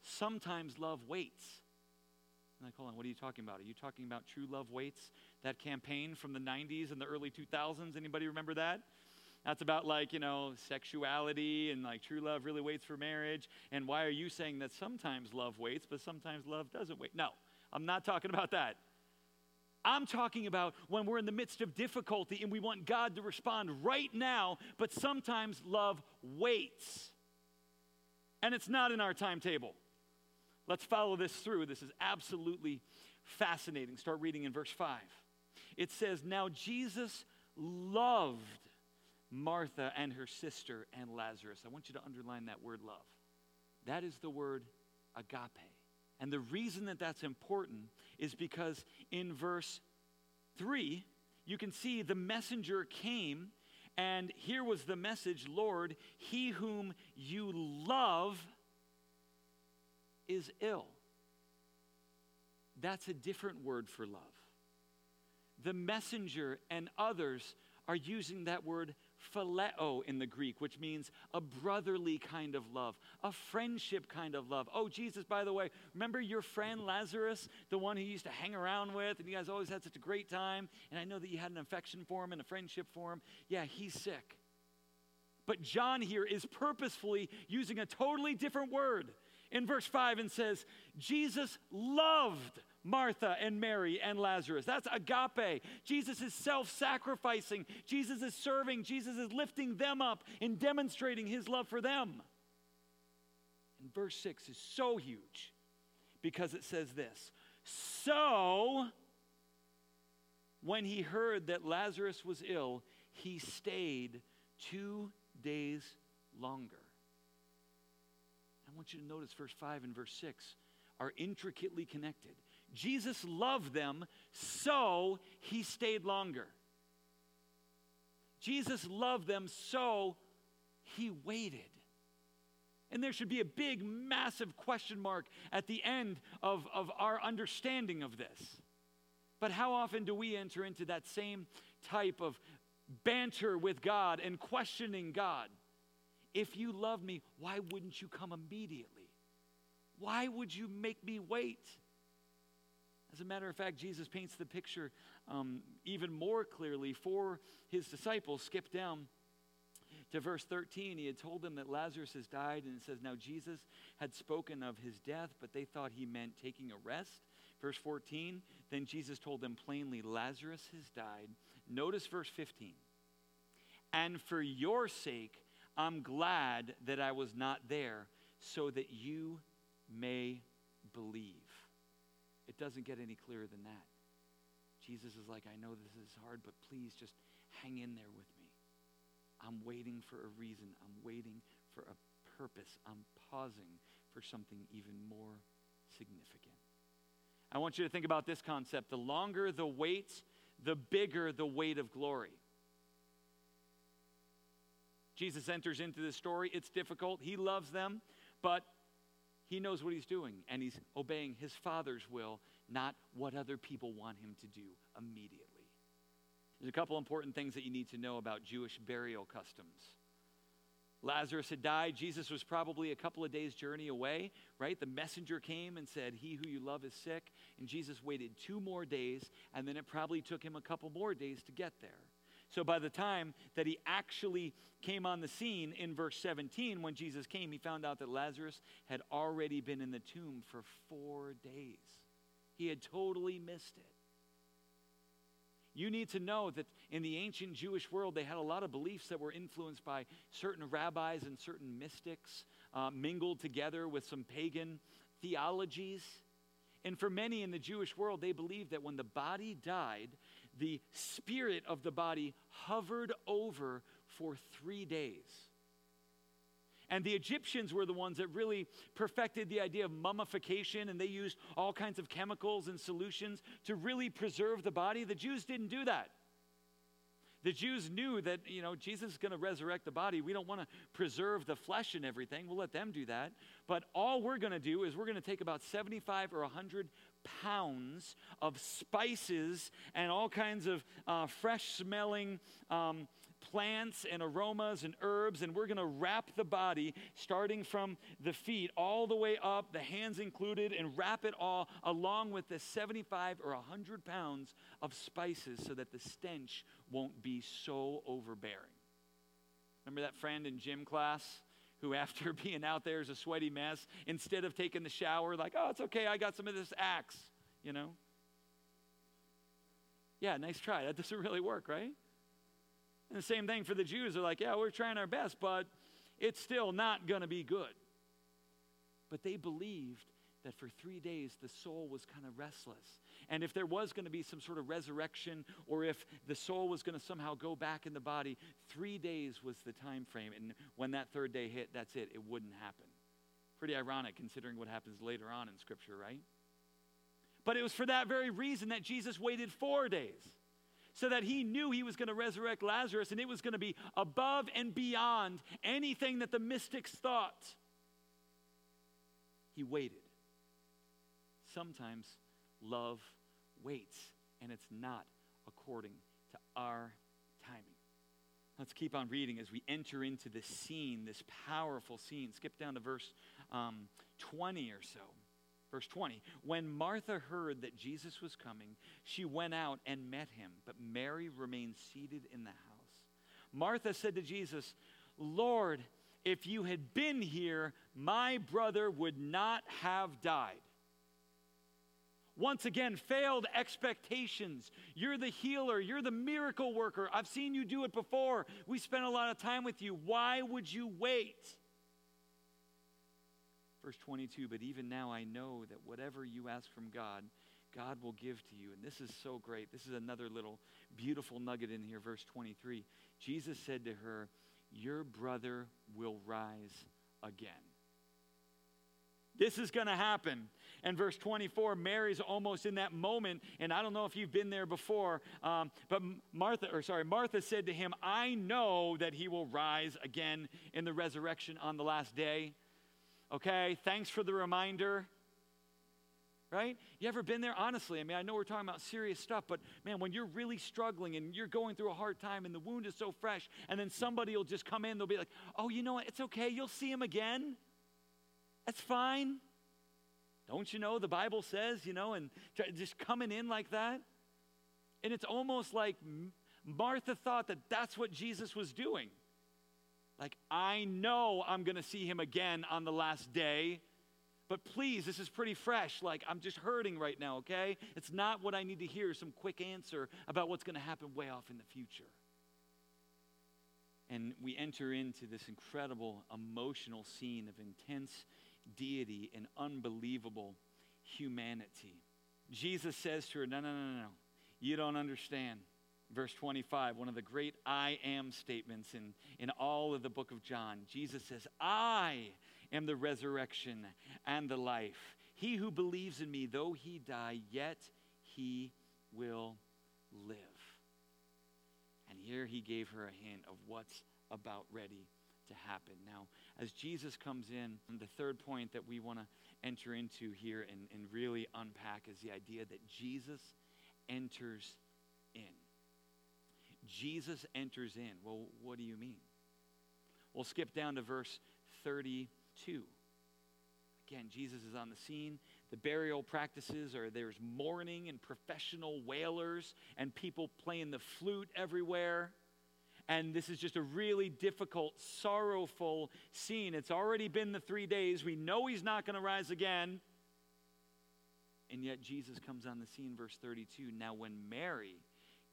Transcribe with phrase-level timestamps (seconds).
[0.02, 1.44] Sometimes love waits.
[2.60, 3.60] I'm like, hold on, what are you talking about?
[3.60, 5.10] Are you talking about True Love Waits,
[5.42, 7.96] that campaign from the 90s and the early 2000s?
[7.96, 8.80] Anybody remember that?
[9.46, 13.48] That's about like, you know, sexuality and like true love really waits for marriage.
[13.70, 17.12] And why are you saying that sometimes love waits, but sometimes love doesn't wait?
[17.14, 17.28] No,
[17.72, 18.74] I'm not talking about that.
[19.84, 23.22] I'm talking about when we're in the midst of difficulty and we want God to
[23.22, 27.12] respond right now, but sometimes love waits.
[28.42, 29.74] And it's not in our timetable.
[30.66, 31.66] Let's follow this through.
[31.66, 32.80] This is absolutely
[33.22, 33.96] fascinating.
[33.96, 34.98] Start reading in verse 5.
[35.76, 37.24] It says, Now Jesus
[37.56, 38.65] loved
[39.30, 41.62] Martha and her sister and Lazarus.
[41.64, 42.96] I want you to underline that word love.
[43.86, 44.64] That is the word
[45.16, 45.50] agape.
[46.18, 49.80] And the reason that that's important is because in verse
[50.58, 51.04] 3,
[51.44, 53.48] you can see the messenger came,
[53.98, 58.38] and here was the message Lord, he whom you love
[60.26, 60.86] is ill.
[62.80, 64.22] That's a different word for love.
[65.62, 67.54] The messenger and others
[67.88, 68.94] are using that word
[69.34, 74.48] phileo in the Greek, which means a brotherly kind of love, a friendship kind of
[74.48, 74.68] love.
[74.74, 78.54] Oh, Jesus, by the way, remember your friend Lazarus, the one who used to hang
[78.54, 81.30] around with, and you guys always had such a great time, and I know that
[81.30, 83.20] you had an affection for him and a friendship for him.
[83.48, 84.38] Yeah, he's sick.
[85.46, 89.12] But John here is purposefully using a totally different word
[89.52, 90.66] in verse 5 and says,
[90.98, 94.64] Jesus loved Martha and Mary and Lazarus.
[94.64, 95.62] That's agape.
[95.84, 97.66] Jesus is self sacrificing.
[97.84, 98.84] Jesus is serving.
[98.84, 102.22] Jesus is lifting them up and demonstrating his love for them.
[103.82, 105.52] And verse 6 is so huge
[106.22, 107.32] because it says this
[107.64, 108.86] So,
[110.62, 114.22] when he heard that Lazarus was ill, he stayed
[114.70, 115.10] two
[115.42, 115.82] days
[116.38, 116.76] longer.
[118.68, 120.56] I want you to notice verse 5 and verse 6
[120.98, 122.36] are intricately connected.
[122.76, 126.46] Jesus loved them, so he stayed longer.
[128.38, 130.16] Jesus loved them, so
[130.82, 131.60] he waited.
[132.92, 137.20] And there should be a big, massive question mark at the end of, of our
[137.20, 138.60] understanding of this.
[139.40, 141.46] But how often do we enter into that same
[141.88, 142.38] type of
[143.04, 145.48] banter with God and questioning God?
[146.34, 149.10] If you love me, why wouldn't you come immediately?
[149.98, 151.66] Why would you make me wait?
[153.16, 154.92] As a matter of fact, Jesus paints the picture
[155.26, 158.42] um, even more clearly for his disciples.
[158.42, 159.06] Skip down
[160.12, 160.98] to verse 13.
[160.98, 163.58] He had told them that Lazarus has died, and it says, Now Jesus
[163.96, 167.22] had spoken of his death, but they thought he meant taking a rest.
[167.62, 171.30] Verse 14, then Jesus told them plainly, Lazarus has died.
[171.70, 172.74] Notice verse 15.
[173.94, 175.38] And for your sake,
[175.74, 178.08] I'm glad that I was not there,
[178.40, 179.40] so that you
[179.88, 180.42] may
[180.92, 181.45] believe.
[182.48, 183.86] It doesn't get any clearer than that.
[184.84, 187.14] Jesus is like, I know this is hard, but please just
[187.62, 188.46] hang in there with me.
[189.46, 190.66] I'm waiting for a reason.
[190.80, 191.42] I'm waiting
[191.74, 191.96] for a
[192.38, 192.78] purpose.
[192.86, 193.80] I'm pausing
[194.12, 195.42] for something even more
[195.98, 196.54] significant.
[197.52, 198.90] I want you to think about this concept.
[198.90, 200.22] The longer the wait,
[200.62, 202.38] the bigger the weight of glory.
[205.16, 206.50] Jesus enters into this story.
[206.52, 207.20] It's difficult.
[207.22, 208.02] He loves them,
[208.42, 208.62] but
[209.48, 213.92] he knows what he's doing, and he's obeying his Father's will, not what other people
[213.92, 214.66] want him to do
[214.98, 215.70] immediately.
[216.60, 219.94] There's a couple important things that you need to know about Jewish burial customs.
[221.02, 221.94] Lazarus had died.
[221.94, 224.78] Jesus was probably a couple of days' journey away, right?
[224.80, 227.32] The messenger came and said, He who you love is sick.
[227.58, 231.14] And Jesus waited two more days, and then it probably took him a couple more
[231.14, 231.90] days to get there.
[232.50, 236.94] So by the time that he actually came on the scene in verse 17, when
[236.94, 241.34] Jesus came, he found out that Lazarus had already been in the tomb for four
[241.42, 241.78] days.
[242.56, 243.96] He had totally missed it.
[245.76, 248.72] You need to know that in the ancient Jewish world, they had a lot of
[248.72, 254.24] beliefs that were influenced by certain rabbis and certain mystics, uh, mingled together with some
[254.24, 254.80] pagan
[255.20, 256.02] theologies.
[256.82, 260.08] And for many in the Jewish world, they believed that when the body died,
[260.58, 265.28] the spirit of the body hovered over for three days.
[266.88, 271.06] And the Egyptians were the ones that really perfected the idea of mummification, and they
[271.06, 275.02] used all kinds of chemicals and solutions to really preserve the body.
[275.02, 276.10] The Jews didn't do that.
[277.42, 280.20] The Jews knew that, you know, Jesus is going to resurrect the body.
[280.20, 282.48] We don't want to preserve the flesh and everything.
[282.48, 283.32] We'll let them do that.
[283.68, 286.88] But all we're going to do is we're going to take about 75 or 100
[287.42, 293.08] pounds of spices and all kinds of uh, fresh smelling um,
[293.50, 298.32] plants and aromas and herbs, and we're going to wrap the body starting from the
[298.32, 302.58] feet all the way up, the hands included, and wrap it all along with the
[302.58, 308.56] 75 or 100 pounds of spices so that the stench won't be so overbearing.
[309.84, 311.22] Remember that friend in gym class?
[311.86, 315.54] Who, after being out there as a sweaty mess, instead of taking the shower, like,
[315.56, 317.16] oh, it's okay, I got some of this axe,
[317.62, 317.90] you know?
[320.20, 320.84] Yeah, nice try.
[320.84, 321.92] That doesn't really work, right?
[323.08, 324.14] And the same thing for the Jews.
[324.14, 325.66] They're like, yeah, we're trying our best, but
[326.18, 327.74] it's still not going to be good.
[329.10, 330.12] But they believed
[330.46, 333.00] that for three days the soul was kind of restless.
[333.28, 336.68] And if there was going to be some sort of resurrection or if the soul
[336.68, 340.30] was going to somehow go back in the body, three days was the time frame.
[340.34, 342.10] And when that third day hit, that's it.
[342.14, 342.86] It wouldn't happen.
[343.58, 346.20] Pretty ironic considering what happens later on in Scripture, right?
[347.44, 350.22] But it was for that very reason that Jesus waited four days.
[350.94, 353.58] So that he knew he was going to resurrect Lazarus and it was going to
[353.58, 357.54] be above and beyond anything that the mystics thought.
[359.54, 360.05] He waited.
[361.56, 362.04] Sometimes
[362.60, 363.00] love
[363.64, 363.96] waits,
[364.42, 365.06] and it's not
[365.48, 365.94] according
[366.32, 366.92] to our
[367.46, 367.64] timing.
[368.58, 372.34] Let's keep on reading as we enter into this scene, this powerful scene.
[372.34, 373.10] Skip down to verse
[373.52, 373.88] um,
[374.18, 375.00] 20 or so.
[375.70, 380.50] Verse 20 When Martha heard that Jesus was coming, she went out and met him,
[380.66, 382.56] but Mary remained seated in the house.
[383.50, 384.74] Martha said to Jesus,
[385.16, 385.82] Lord,
[386.22, 390.56] if you had been here, my brother would not have died
[392.36, 394.70] once again, failed expectations.
[394.94, 397.08] You're the healer, you're the miracle worker.
[397.12, 398.46] I've seen you do it before.
[398.66, 399.98] We spent a lot of time with you.
[400.04, 401.48] Why would you wait?
[403.84, 407.22] Verse 22 But even now I know that whatever you ask from God,
[407.74, 408.72] God will give to you.
[408.72, 409.70] And this is so great.
[409.70, 410.58] This is another little
[410.96, 412.84] beautiful nugget in here, verse 23.
[413.20, 414.28] Jesus said to her,
[414.70, 416.84] Your brother will rise
[417.22, 417.65] again.
[419.38, 420.48] This is going to happen.
[420.82, 424.50] And verse 24, Mary's almost in that moment, and I don't know if you've been
[424.50, 426.00] there before, um, but
[426.32, 430.84] Martha, or sorry, Martha said to him, I know that he will rise again in
[430.84, 432.52] the resurrection on the last day.
[433.32, 435.06] Okay, thanks for the reminder.
[436.52, 436.76] Right?
[437.00, 437.54] You ever been there?
[437.58, 440.58] Honestly, I mean, I know we're talking about serious stuff, but man, when you're really
[440.58, 443.80] struggling and you're going through a hard time and the wound is so fresh, and
[443.80, 446.06] then somebody will just come in, they'll be like, oh, you know what?
[446.06, 446.48] It's okay.
[446.48, 447.56] You'll see him again.
[448.66, 449.38] That's fine.
[450.48, 452.30] Don't you know the Bible says, you know, and
[452.74, 454.00] just coming in like that?
[455.02, 455.96] And it's almost like
[456.64, 459.08] Martha thought that that's what Jesus was doing.
[460.18, 463.80] Like, I know I'm going to see him again on the last day,
[464.48, 466.02] but please, this is pretty fresh.
[466.02, 467.76] Like, I'm just hurting right now, okay?
[467.96, 471.14] It's not what I need to hear, some quick answer about what's going to happen
[471.14, 472.10] way off in the future.
[474.08, 478.24] And we enter into this incredible emotional scene of intense
[478.76, 480.56] deity and unbelievable
[481.02, 482.02] humanity.
[482.50, 484.08] Jesus says to her, No, no, no, no,
[484.60, 485.60] you don't understand.
[486.14, 490.30] Verse 25, one of the great I am statements in, in all of the book
[490.30, 490.78] of John.
[490.88, 492.28] Jesus says, I
[492.72, 493.84] am the resurrection
[494.24, 495.16] and the life.
[495.34, 497.78] He who believes in me, though he die, yet
[498.22, 498.70] he
[499.12, 499.56] will
[500.12, 500.36] live.
[502.08, 505.08] And here he gave her a hint of what's about ready
[505.48, 505.94] to happen.
[506.06, 506.28] Now,
[506.60, 509.26] as Jesus comes in, the third point that we want to
[509.62, 513.40] enter into here and, and really unpack is the idea that Jesus
[514.08, 514.76] enters
[515.34, 515.42] in.
[516.86, 518.12] Jesus enters in.
[518.24, 519.20] Well, what do you mean?
[520.32, 521.40] We'll skip down to verse
[521.84, 522.82] 32.
[524.08, 525.38] Again, Jesus is on the scene.
[525.70, 532.30] The burial practices are there's mourning and professional wailers and people playing the flute everywhere.
[533.08, 536.74] And this is just a really difficult, sorrowful scene.
[536.74, 538.24] It's already been the three days.
[538.24, 540.00] We know he's not going to rise again.
[541.70, 543.90] And yet Jesus comes on the scene, verse 32.
[543.96, 544.96] Now, when Mary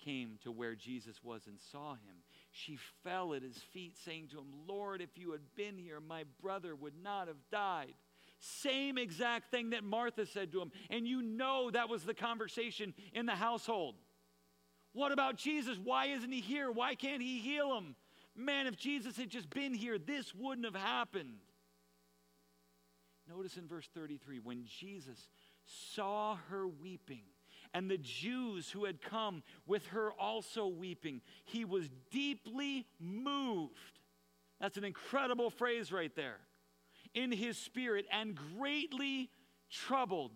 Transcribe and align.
came 0.03 0.37
to 0.43 0.51
where 0.51 0.75
Jesus 0.75 1.23
was 1.23 1.47
and 1.47 1.59
saw 1.71 1.93
him, 1.93 2.23
she 2.51 2.77
fell 3.03 3.33
at 3.33 3.41
his 3.41 3.57
feet, 3.57 3.97
saying 4.03 4.29
to 4.31 4.39
him, 4.39 4.47
Lord, 4.67 5.01
if 5.01 5.17
you 5.17 5.31
had 5.31 5.41
been 5.55 5.77
here, 5.77 5.99
my 5.99 6.23
brother 6.41 6.75
would 6.75 6.95
not 7.01 7.27
have 7.27 7.37
died. 7.51 7.93
Same 8.39 8.97
exact 8.97 9.51
thing 9.51 9.69
that 9.69 9.83
Martha 9.83 10.25
said 10.25 10.51
to 10.51 10.61
him. 10.61 10.71
And 10.89 11.07
you 11.07 11.21
know 11.21 11.71
that 11.71 11.89
was 11.89 12.03
the 12.03 12.13
conversation 12.13 12.93
in 13.13 13.25
the 13.25 13.35
household. 13.35 13.95
What 14.93 15.11
about 15.11 15.35
Jesus? 15.35 15.77
Why 15.83 16.07
isn't 16.07 16.31
he 16.31 16.39
here? 16.39 16.71
Why 16.71 16.95
can't 16.95 17.21
he 17.21 17.39
heal 17.39 17.75
him? 17.77 17.95
Man, 18.35 18.67
if 18.67 18.77
Jesus 18.77 19.17
had 19.17 19.29
just 19.29 19.49
been 19.49 19.73
here, 19.73 19.97
this 19.97 20.33
wouldn't 20.33 20.65
have 20.65 20.75
happened. 20.75 21.35
Notice 23.29 23.57
in 23.57 23.67
verse 23.67 23.87
33 23.93 24.39
when 24.39 24.65
Jesus 24.65 25.27
saw 25.65 26.37
her 26.49 26.67
weeping, 26.67 27.23
and 27.73 27.89
the 27.89 27.97
Jews 27.97 28.69
who 28.69 28.85
had 28.85 29.01
come 29.01 29.41
with 29.65 29.87
her 29.87 30.11
also 30.11 30.67
weeping, 30.67 31.21
he 31.45 31.65
was 31.65 31.89
deeply 32.11 32.85
moved. 32.99 33.99
That's 34.59 34.77
an 34.77 34.83
incredible 34.83 35.49
phrase 35.49 35.91
right 35.91 36.15
there. 36.15 36.37
In 37.13 37.31
his 37.31 37.57
spirit, 37.57 38.05
and 38.11 38.37
greatly 38.57 39.29
troubled. 39.69 40.31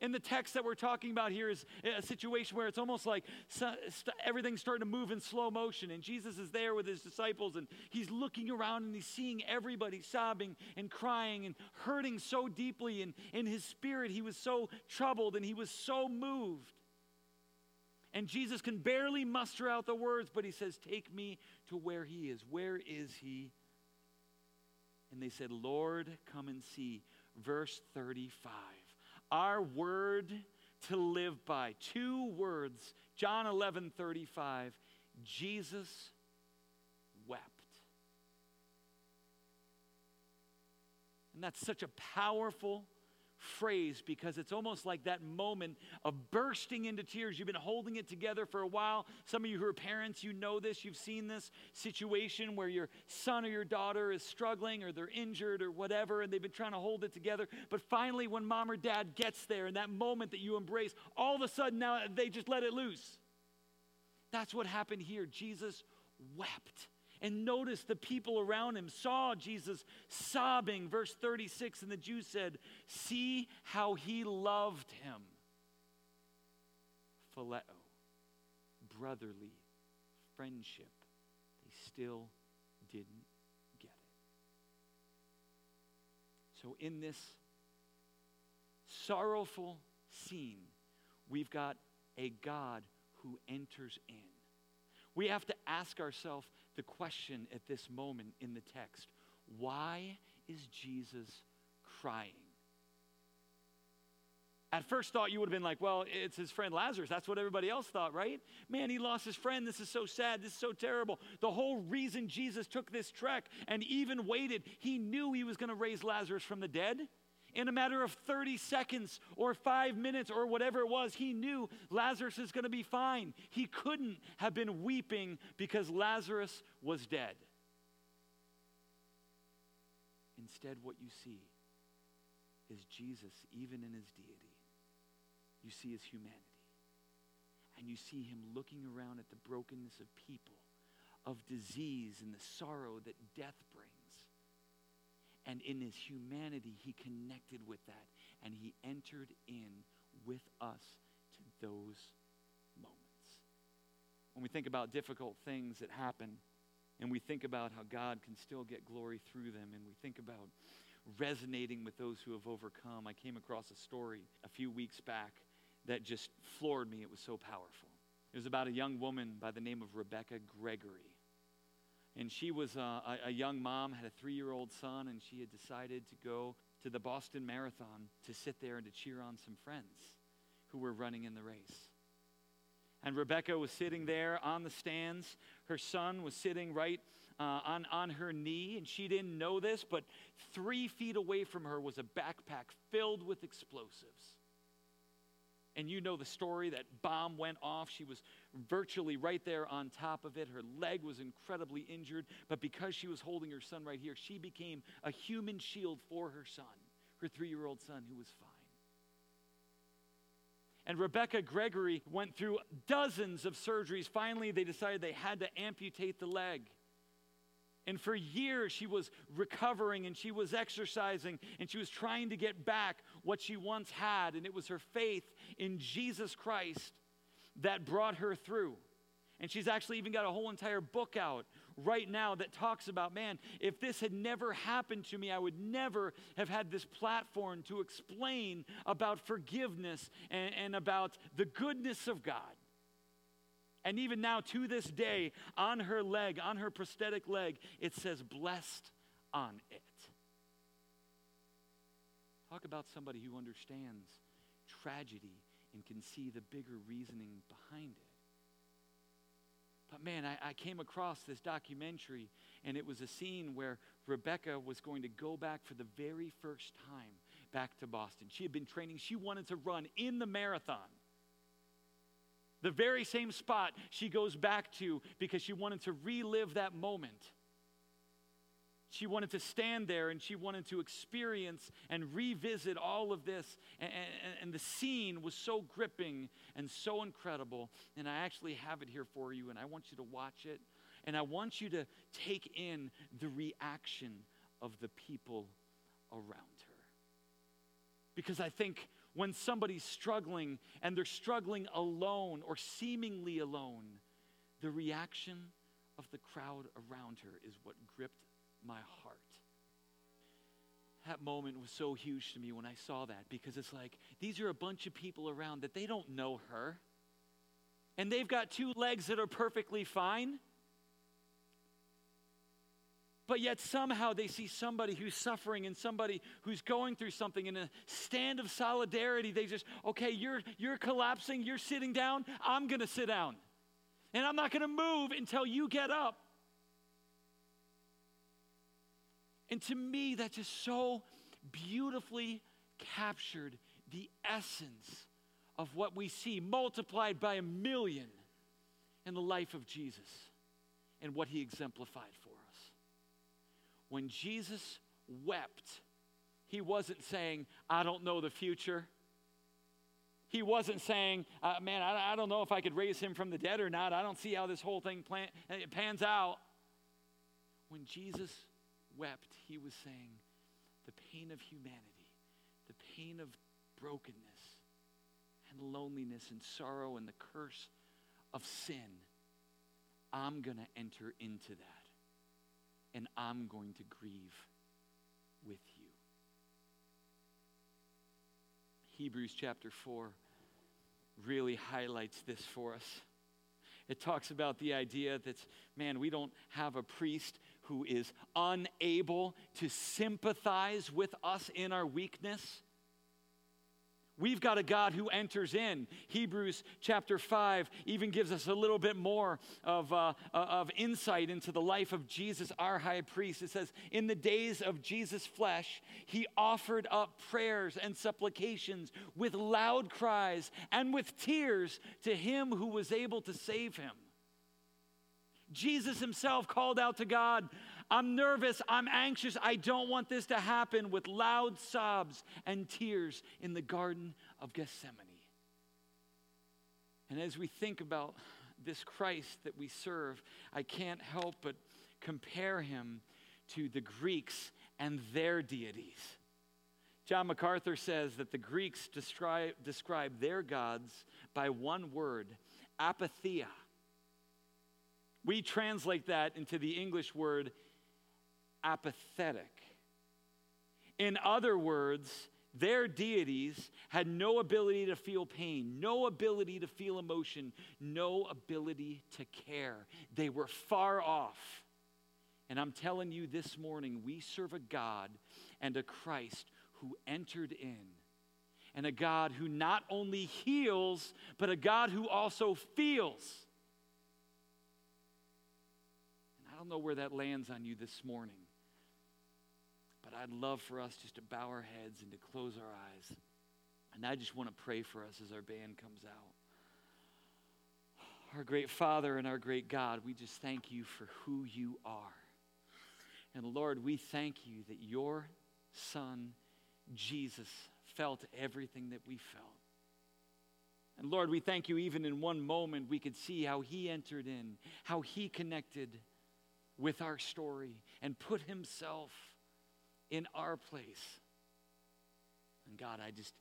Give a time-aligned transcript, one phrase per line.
[0.00, 1.64] In the text that we're talking about here is
[1.96, 3.24] a situation where it's almost like
[4.26, 7.66] everything's starting to move in slow motion, and Jesus is there with his disciples, and
[7.88, 11.54] he's looking around and he's seeing everybody sobbing and crying and
[11.84, 13.00] hurting so deeply.
[13.00, 16.72] And in his spirit, he was so troubled and he was so moved.
[18.12, 22.04] And Jesus can barely muster out the words, but he says, Take me to where
[22.04, 22.44] he is.
[22.48, 23.50] Where is he?
[25.10, 27.02] And they said, Lord, come and see.
[27.42, 28.52] Verse 35
[29.30, 30.32] our word
[30.88, 31.74] to live by.
[31.80, 34.72] Two words, John 11 35.
[35.24, 35.88] Jesus
[37.26, 37.42] wept.
[41.34, 42.84] And that's such a powerful
[43.46, 47.38] phrase because it's almost like that moment of bursting into tears.
[47.38, 49.06] You've been holding it together for a while.
[49.24, 50.84] Some of you who are parents, you know this.
[50.84, 55.62] You've seen this situation where your son or your daughter is struggling or they're injured
[55.62, 57.48] or whatever, and they've been trying to hold it together.
[57.70, 61.34] But finally, when mom or dad gets there, in that moment that you embrace, all
[61.34, 63.18] of a sudden now they just let it loose.
[64.32, 65.26] That's what happened here.
[65.26, 65.82] Jesus
[66.36, 66.88] wept.
[67.22, 70.88] And notice the people around him saw Jesus sobbing.
[70.88, 75.22] Verse 36 And the Jews said, See how he loved him.
[77.36, 77.60] Phileo,
[78.98, 79.54] brotherly
[80.36, 80.88] friendship.
[81.64, 82.28] They still
[82.90, 83.26] didn't
[83.80, 83.96] get it.
[86.62, 87.18] So, in this
[88.88, 89.78] sorrowful
[90.10, 90.62] scene,
[91.28, 91.76] we've got
[92.18, 92.82] a God
[93.22, 94.14] who enters in.
[95.14, 99.08] We have to ask ourselves the question at this moment in the text
[99.58, 101.42] why is Jesus
[102.00, 102.32] crying?
[104.72, 107.08] At first thought, you would have been like, well, it's his friend Lazarus.
[107.08, 108.40] That's what everybody else thought, right?
[108.68, 109.66] Man, he lost his friend.
[109.66, 110.42] This is so sad.
[110.42, 111.20] This is so terrible.
[111.40, 115.68] The whole reason Jesus took this trek and even waited, he knew he was going
[115.68, 116.98] to raise Lazarus from the dead
[117.56, 121.68] in a matter of 30 seconds or five minutes or whatever it was, he knew
[121.90, 123.32] Lazarus is going to be fine.
[123.50, 127.34] He couldn't have been weeping because Lazarus was dead.
[130.38, 131.40] Instead, what you see
[132.68, 134.54] is Jesus, even in his deity.
[135.62, 136.42] You see his humanity.
[137.78, 140.56] And you see him looking around at the brokenness of people,
[141.24, 143.56] of disease and the sorrow that death.
[145.46, 148.06] And in his humanity, he connected with that
[148.42, 149.84] and he entered in
[150.26, 150.82] with us
[151.36, 152.08] to those
[152.76, 153.02] moments.
[154.34, 156.38] When we think about difficult things that happen,
[157.00, 160.18] and we think about how God can still get glory through them, and we think
[160.18, 160.48] about
[161.18, 163.06] resonating with those who have overcome.
[163.06, 165.32] I came across a story a few weeks back
[165.86, 167.02] that just floored me.
[167.02, 167.88] It was so powerful.
[168.32, 171.15] It was about a young woman by the name of Rebecca Gregory.
[172.18, 175.40] And she was a, a young mom, had a three year old son, and she
[175.40, 179.36] had decided to go to the Boston Marathon to sit there and to cheer on
[179.36, 180.14] some friends
[180.72, 181.90] who were running in the race.
[183.02, 185.36] And Rebecca was sitting there on the stands.
[185.66, 187.00] Her son was sitting right
[187.38, 190.04] uh, on, on her knee, and she didn't know this, but
[190.52, 194.35] three feet away from her was a backpack filled with explosives.
[195.76, 197.90] And you know the story that bomb went off.
[197.90, 198.22] She was
[198.68, 200.48] virtually right there on top of it.
[200.48, 204.38] Her leg was incredibly injured, but because she was holding her son right here, she
[204.38, 206.64] became a human shield for her son,
[207.20, 208.48] her three year old son, who was fine.
[210.86, 214.08] And Rebecca Gregory went through dozens of surgeries.
[214.08, 216.62] Finally, they decided they had to amputate the leg.
[217.86, 222.36] And for years, she was recovering and she was exercising and she was trying to
[222.36, 224.34] get back what she once had.
[224.34, 225.24] And it was her faith
[225.58, 226.92] in Jesus Christ
[227.62, 228.76] that brought her through.
[229.38, 231.46] And she's actually even got a whole entire book out
[231.76, 235.60] right now that talks about man, if this had never happened to me, I would
[235.60, 242.22] never have had this platform to explain about forgiveness and, and about the goodness of
[242.22, 242.55] God.
[243.86, 248.20] And even now, to this day, on her leg, on her prosthetic leg, it says,
[248.20, 248.90] blessed
[249.32, 249.80] on it.
[252.50, 254.08] Talk about somebody who understands
[254.82, 255.38] tragedy
[255.72, 258.08] and can see the bigger reasoning behind it.
[259.88, 262.28] But man, I, I, came across this documentary,
[262.64, 266.32] and it was a scene where Rebecca was going to go back for the very
[266.42, 267.20] first time
[267.52, 268.26] back to Boston.
[268.28, 270.88] She had been training, she wanted to run in the marathon.
[272.62, 277.32] The very same spot she goes back to because she wanted to relive that moment.
[278.90, 283.58] She wanted to stand there and she wanted to experience and revisit all of this.
[283.78, 287.70] And, and, and, the scene was so gripping and so incredible.
[287.96, 290.60] And I actually have it here for you, and I want you to watch it.
[291.04, 292.90] And I want you to take in
[293.20, 294.12] the reaction
[294.62, 295.48] of the people
[296.12, 296.74] around her.
[298.14, 303.84] Because I think when somebody's struggling and they're struggling alone or seemingly alone,
[304.60, 305.38] the reaction
[305.98, 308.26] of the crowd around her is what gripped
[308.64, 309.18] my heart.
[311.06, 314.40] That moment was so huge to me when I saw that because it's like these
[314.40, 316.78] are a bunch of people around that they don't know her.
[317.96, 320.40] And they've got two legs that are perfectly fine.
[323.28, 327.56] But yet somehow they see somebody who's suffering and somebody who's going through something in
[327.56, 329.32] a stand of solidarity.
[329.32, 333.36] They just, okay, you're, you're collapsing, you're sitting down, I'm going to sit down.
[334.14, 336.18] And I'm not going to move until you get up.
[339.50, 341.02] And to me, that just so
[341.50, 342.42] beautifully
[342.96, 343.58] captured
[343.90, 345.06] the essence
[345.58, 348.08] of what we see multiplied by a million
[349.04, 350.08] in the life of Jesus
[351.00, 352.25] and what he exemplified for.
[353.88, 354.78] When Jesus
[355.24, 355.80] wept,
[356.46, 358.86] he wasn't saying, I don't know the future.
[360.28, 363.30] He wasn't saying, uh, man, I, I, don't know if I could raise him from
[363.30, 363.92] the dead or not.
[363.92, 366.36] I don't see how this whole thing plan, it pans out.
[367.68, 368.30] When Jesus
[368.96, 370.18] wept, he was saying,
[370.86, 372.10] the pain of humanity,
[372.66, 373.28] the pain of
[373.80, 374.16] brokenness
[375.50, 377.68] and loneliness and sorrow and the curse
[378.34, 379.00] of sin,
[380.12, 381.75] I'm going to enter into that
[382.96, 384.34] and I'm going to grieve
[385.46, 385.84] with you.
[388.96, 390.12] Hebrews chapter 4
[391.26, 393.02] really highlights this for us.
[393.86, 395.36] It talks about the idea that,
[395.76, 401.86] man, we don't have a priest who is unable to sympathize with us in our
[401.86, 402.62] weakness.
[404.18, 405.86] We've got a God who enters in.
[406.08, 411.28] Hebrews chapter 5 even gives us a little bit more of, uh, uh, of insight
[411.28, 413.42] into the life of Jesus, our high priest.
[413.42, 419.34] It says, In the days of Jesus' flesh, he offered up prayers and supplications with
[419.34, 423.92] loud cries and with tears to him who was able to save him.
[425.52, 427.48] Jesus himself called out to God,
[427.90, 428.60] I'm nervous.
[428.68, 429.36] I'm anxious.
[429.42, 434.52] I don't want this to happen with loud sobs and tears in the Garden of
[434.52, 434.94] Gethsemane.
[437.10, 438.14] And as we think about
[438.64, 440.20] this Christ that we serve,
[440.52, 441.54] I can't help but
[442.00, 443.00] compare him
[443.54, 446.18] to the Greeks and their deities.
[447.06, 452.36] John MacArthur says that the Greeks describe, describe their gods by one word,
[452.80, 453.46] apatheia.
[455.24, 457.52] We translate that into the English word
[458.66, 459.62] apathetic.
[460.98, 462.10] In other words,
[462.52, 469.02] their deities had no ability to feel pain, no ability to feel emotion, no ability
[469.18, 469.86] to care.
[470.14, 471.38] They were far off.
[472.48, 475.10] And I'm telling you this morning, we serve a God
[475.60, 476.50] and a Christ
[476.80, 477.78] who entered in,
[478.74, 483.46] and a God who not only heals, but a God who also feels.
[486.38, 488.45] And I don't know where that lands on you this morning.
[490.08, 493.16] But I'd love for us just to bow our heads and to close our eyes.
[493.94, 496.34] And I just want to pray for us as our band comes out.
[498.36, 502.14] Our great Father and our great God, we just thank you for who you are.
[503.34, 505.28] And Lord, we thank you that your
[505.72, 506.32] Son,
[506.94, 507.48] Jesus,
[507.96, 509.44] felt everything that we felt.
[510.98, 514.26] And Lord, we thank you even in one moment we could see how he entered
[514.26, 515.98] in, how he connected
[516.78, 519.10] with our story and put himself
[520.10, 521.02] in our place.
[522.68, 523.34] And God, I just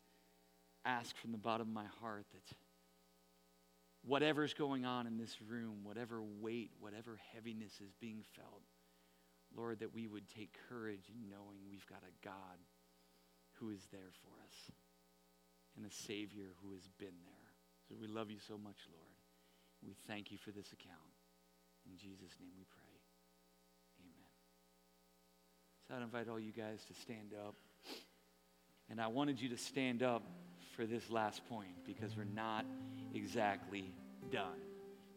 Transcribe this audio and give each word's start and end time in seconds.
ask 0.85 1.15
from 1.17 1.31
the 1.31 1.37
bottom 1.37 1.67
of 1.67 1.73
my 1.73 1.87
heart 2.01 2.25
that 2.33 2.57
whatever's 4.05 4.53
going 4.53 4.85
on 4.85 5.07
in 5.07 5.17
this 5.17 5.35
room, 5.41 5.83
whatever 5.83 6.21
weight, 6.21 6.71
whatever 6.79 7.19
heaviness 7.33 7.73
is 7.81 7.91
being 7.99 8.23
felt, 8.35 8.61
Lord, 9.55 9.79
that 9.79 9.93
we 9.93 10.07
would 10.07 10.27
take 10.29 10.57
courage 10.69 11.09
in 11.09 11.29
knowing 11.29 11.57
we've 11.69 11.85
got 11.87 12.03
a 12.03 12.25
God 12.25 12.59
who 13.59 13.71
is 13.71 13.87
there 13.91 14.11
for 14.21 14.31
us 14.43 14.71
and 15.75 15.85
a 15.85 15.91
Savior 15.91 16.53
who 16.61 16.73
has 16.73 16.87
been 16.99 17.17
there. 17.25 17.49
So 17.87 17.95
we 17.99 18.07
love 18.07 18.29
you 18.29 18.39
so 18.39 18.57
much, 18.57 18.77
Lord. 18.91 19.15
We 19.85 19.95
thank 20.07 20.31
you 20.31 20.37
for 20.37 20.51
this 20.51 20.71
account. 20.71 21.13
In 21.85 21.97
Jesus' 21.97 22.35
name 22.39 22.51
we 22.57 22.65
pray. 22.69 22.84
So 25.87 25.95
I'd 25.95 26.01
invite 26.01 26.27
all 26.27 26.39
you 26.39 26.51
guys 26.51 26.83
to 26.85 26.99
stand 27.01 27.33
up. 27.45 27.55
And 28.89 28.99
I 28.99 29.07
wanted 29.07 29.39
you 29.39 29.49
to 29.49 29.57
stand 29.57 30.01
up 30.01 30.23
for 30.75 30.85
this 30.85 31.09
last 31.11 31.47
point 31.47 31.85
because 31.85 32.17
we're 32.17 32.23
not 32.23 32.65
exactly 33.13 33.93
done. 34.31 34.57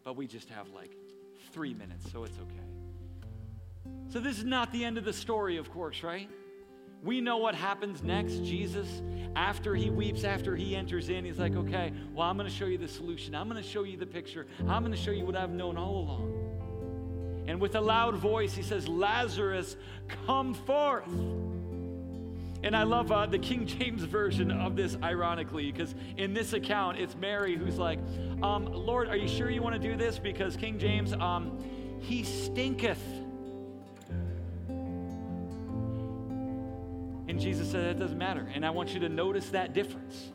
But 0.05 0.16
we 0.16 0.27
just 0.27 0.49
have 0.51 0.69
like 0.69 0.93
three 1.53 1.73
minutes, 1.73 2.11
so 2.12 2.25
it's 2.25 2.39
okay. 2.39 3.93
So 4.11 4.21
this 4.21 4.39
is 4.39 4.45
not 4.45 4.71
the 4.73 4.85
end 4.85 4.99
of 4.99 5.05
the 5.05 5.12
story, 5.12 5.57
of 5.57 5.71
course, 5.71 6.03
right? 6.03 6.29
We 7.03 7.21
know 7.21 7.39
what 7.39 7.55
happens 7.55 8.03
next. 8.03 8.43
Jesus, 8.43 9.03
after 9.37 9.75
he 9.75 9.89
weeps, 9.89 10.25
after 10.25 10.57
he 10.57 10.77
enters 10.77 11.09
in, 11.09 11.25
he's 11.25 11.39
like, 11.39 11.55
okay, 11.55 11.93
well, 12.12 12.29
I'm 12.29 12.37
going 12.37 12.49
to 12.49 12.55
show 12.55 12.66
you 12.66 12.79
the 12.79 12.89
solution. 12.89 13.35
I'm 13.35 13.49
going 13.49 13.62
to 13.62 13.69
show 13.69 13.85
you 13.85 13.97
the 13.97 14.07
picture. 14.07 14.47
I'm 14.66 14.83
going 14.83 14.93
to 14.93 14.99
show 14.99 15.12
you 15.12 15.25
what 15.25 15.37
I've 15.37 15.51
known 15.51 15.77
all 15.77 15.99
along. 15.99 16.47
And 17.49 17.61
with 17.61 17.74
a 17.76 17.80
loud 17.80 18.14
voice, 18.14 18.55
he 18.55 18.62
says, 18.62 18.86
Lazarus, 18.86 19.76
come 20.26 20.53
forth. 20.53 21.09
And 22.62 22.76
I 22.76 22.82
love 22.82 23.11
uh, 23.11 23.24
the 23.24 23.38
King 23.38 23.66
James 23.66 24.03
version 24.03 24.51
of 24.51 24.76
this, 24.76 24.99
ironically, 25.03 25.72
because 25.72 25.94
in 26.18 26.34
this 26.34 26.53
account, 26.53 26.99
it's 26.99 27.16
Mary 27.16 27.57
who's 27.57 27.78
like, 27.78 28.01
um, 28.42 28.66
Lord, 28.66 29.09
are 29.09 29.16
you 29.16 29.26
sure 29.26 29.49
you 29.49 29.62
want 29.62 29.74
to 29.74 29.80
do 29.80 29.96
this? 29.96 30.18
Because 30.18 30.57
King 30.57 30.78
James, 30.78 31.14
um, 31.14 31.59
he 32.01 32.22
stinketh. 32.22 33.03
And 37.28 37.40
Jesus 37.40 37.70
said, 37.70 37.96
That 37.96 37.99
doesn't 37.99 38.18
matter. 38.18 38.46
And 38.55 38.66
I 38.66 38.70
want 38.70 38.90
you 38.90 39.01
to 39.01 39.09
notice 39.09 39.49
that 39.51 39.72
difference. 39.72 40.32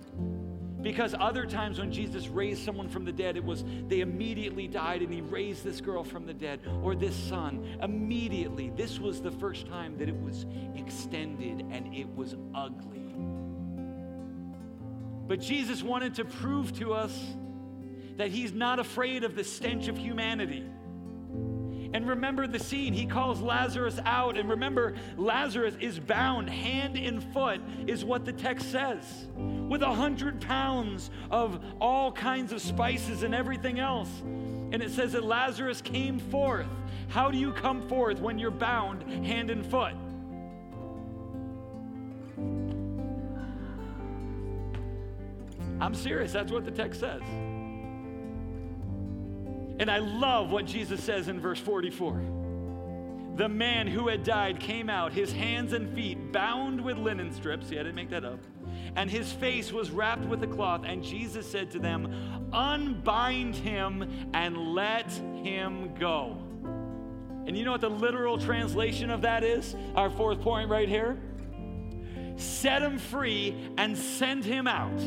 Because 0.83 1.15
other 1.17 1.45
times 1.45 1.79
when 1.79 1.93
Jesus 1.93 2.27
raised 2.27 2.63
someone 2.63 2.89
from 2.89 3.05
the 3.05 3.11
dead, 3.11 3.37
it 3.37 3.43
was 3.43 3.63
they 3.87 4.01
immediately 4.01 4.67
died 4.67 5.01
and 5.01 5.13
he 5.13 5.21
raised 5.21 5.63
this 5.63 5.79
girl 5.79 6.03
from 6.03 6.25
the 6.25 6.33
dead 6.33 6.59
or 6.83 6.93
this 6.93 7.15
son 7.15 7.65
immediately. 7.81 8.69
This 8.75 8.99
was 8.99 9.21
the 9.21 9.31
first 9.31 9.65
time 9.67 9.97
that 9.97 10.09
it 10.09 10.21
was 10.21 10.45
extended 10.75 11.65
and 11.71 11.95
it 11.95 12.13
was 12.13 12.35
ugly. 12.53 13.15
But 15.25 15.39
Jesus 15.39 15.81
wanted 15.81 16.15
to 16.15 16.25
prove 16.25 16.77
to 16.79 16.93
us 16.93 17.17
that 18.17 18.27
he's 18.27 18.51
not 18.51 18.77
afraid 18.77 19.23
of 19.23 19.35
the 19.35 19.43
stench 19.43 19.87
of 19.87 19.97
humanity. 19.97 20.65
And 21.93 22.09
remember 22.09 22.47
the 22.47 22.59
scene. 22.59 22.91
He 22.93 23.05
calls 23.05 23.39
Lazarus 23.39 23.99
out. 24.03 24.37
And 24.37 24.49
remember, 24.49 24.95
Lazarus 25.15 25.75
is 25.79 25.99
bound 25.99 26.49
hand 26.49 26.97
and 26.97 27.23
foot, 27.33 27.61
is 27.85 28.03
what 28.03 28.25
the 28.25 28.33
text 28.33 28.71
says, 28.71 29.27
with 29.35 29.83
a 29.83 29.93
hundred 29.93 30.41
pounds 30.41 31.11
of 31.29 31.63
all 31.79 32.11
kinds 32.11 32.51
of 32.51 32.61
spices 32.61 33.21
and 33.23 33.35
everything 33.35 33.79
else. 33.79 34.09
And 34.21 34.81
it 34.81 34.89
says 34.89 35.11
that 35.11 35.23
Lazarus 35.23 35.81
came 35.81 36.17
forth. 36.17 36.65
How 37.09 37.29
do 37.29 37.37
you 37.37 37.53
come 37.53 37.87
forth 37.87 38.19
when 38.19 38.39
you're 38.39 38.49
bound 38.49 39.03
hand 39.25 39.51
and 39.51 39.63
foot? 39.63 39.93
I'm 45.79 45.93
serious. 45.93 46.31
That's 46.31 46.51
what 46.51 46.65
the 46.65 46.71
text 46.71 47.01
says. 47.01 47.21
And 49.79 49.89
I 49.89 49.97
love 49.97 50.51
what 50.51 50.65
Jesus 50.65 51.03
says 51.03 51.27
in 51.27 51.39
verse 51.39 51.59
44. 51.59 52.21
The 53.35 53.49
man 53.49 53.87
who 53.87 54.07
had 54.07 54.23
died 54.23 54.59
came 54.59 54.89
out, 54.89 55.11
his 55.11 55.31
hands 55.31 55.73
and 55.73 55.93
feet 55.95 56.31
bound 56.31 56.79
with 56.79 56.97
linen 56.97 57.33
strips. 57.33 57.67
See, 57.67 57.79
I 57.79 57.83
didn't 57.83 57.95
make 57.95 58.11
that 58.11 58.23
up. 58.23 58.39
And 58.95 59.09
his 59.09 59.31
face 59.31 59.71
was 59.71 59.89
wrapped 59.89 60.25
with 60.25 60.43
a 60.43 60.47
cloth. 60.47 60.83
And 60.85 61.03
Jesus 61.03 61.49
said 61.49 61.71
to 61.71 61.79
them, 61.79 62.49
Unbind 62.53 63.55
him 63.55 64.29
and 64.35 64.75
let 64.75 65.11
him 65.11 65.95
go. 65.95 66.37
And 67.47 67.57
you 67.57 67.65
know 67.65 67.71
what 67.71 67.81
the 67.81 67.89
literal 67.89 68.37
translation 68.37 69.09
of 69.09 69.21
that 69.21 69.43
is? 69.43 69.75
Our 69.95 70.11
fourth 70.11 70.41
point 70.41 70.69
right 70.69 70.87
here. 70.87 71.17
Set 72.35 72.83
him 72.83 72.99
free 72.99 73.55
and 73.77 73.97
send 73.97 74.45
him 74.45 74.67
out. 74.67 74.99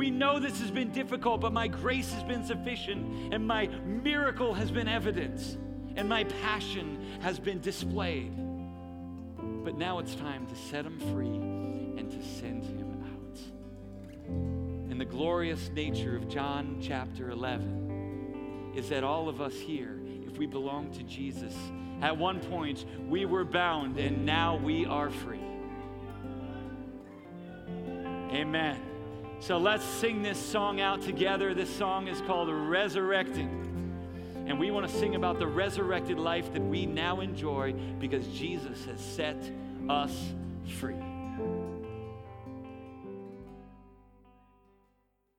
We 0.00 0.08
know 0.08 0.38
this 0.38 0.60
has 0.60 0.70
been 0.70 0.92
difficult, 0.92 1.42
but 1.42 1.52
my 1.52 1.68
grace 1.68 2.10
has 2.14 2.22
been 2.22 2.42
sufficient, 2.42 3.34
and 3.34 3.46
my 3.46 3.66
miracle 3.84 4.54
has 4.54 4.70
been 4.70 4.88
evident, 4.88 5.58
and 5.94 6.08
my 6.08 6.24
passion 6.24 7.18
has 7.20 7.38
been 7.38 7.60
displayed. 7.60 8.32
But 9.36 9.76
now 9.76 9.98
it's 9.98 10.14
time 10.14 10.46
to 10.46 10.56
set 10.56 10.86
him 10.86 10.98
free 11.12 11.26
and 12.00 12.10
to 12.10 12.24
send 12.40 12.64
him 12.64 13.04
out. 13.12 13.40
And 14.90 14.98
the 14.98 15.04
glorious 15.04 15.68
nature 15.68 16.16
of 16.16 16.30
John 16.30 16.78
chapter 16.80 17.28
11 17.28 18.72
is 18.74 18.88
that 18.88 19.04
all 19.04 19.28
of 19.28 19.42
us 19.42 19.52
here, 19.52 20.00
if 20.26 20.38
we 20.38 20.46
belong 20.46 20.92
to 20.92 21.02
Jesus, 21.02 21.54
at 22.00 22.16
one 22.16 22.40
point 22.40 22.86
we 23.06 23.26
were 23.26 23.44
bound 23.44 23.98
and 23.98 24.24
now 24.24 24.56
we 24.56 24.86
are 24.86 25.10
free. 25.10 25.44
Amen. 28.32 28.89
So 29.40 29.56
let's 29.56 29.84
sing 29.84 30.20
this 30.20 30.38
song 30.38 30.82
out 30.82 31.00
together. 31.00 31.54
This 31.54 31.74
song 31.74 32.08
is 32.08 32.20
called 32.20 32.50
Resurrecting. 32.50 33.48
And 34.46 34.58
we 34.58 34.70
want 34.70 34.86
to 34.86 34.92
sing 34.98 35.14
about 35.14 35.38
the 35.38 35.46
resurrected 35.46 36.18
life 36.18 36.52
that 36.52 36.60
we 36.60 36.84
now 36.84 37.20
enjoy 37.20 37.72
because 37.98 38.26
Jesus 38.28 38.84
has 38.84 39.00
set 39.00 39.50
us 39.88 40.12
free. 40.78 41.09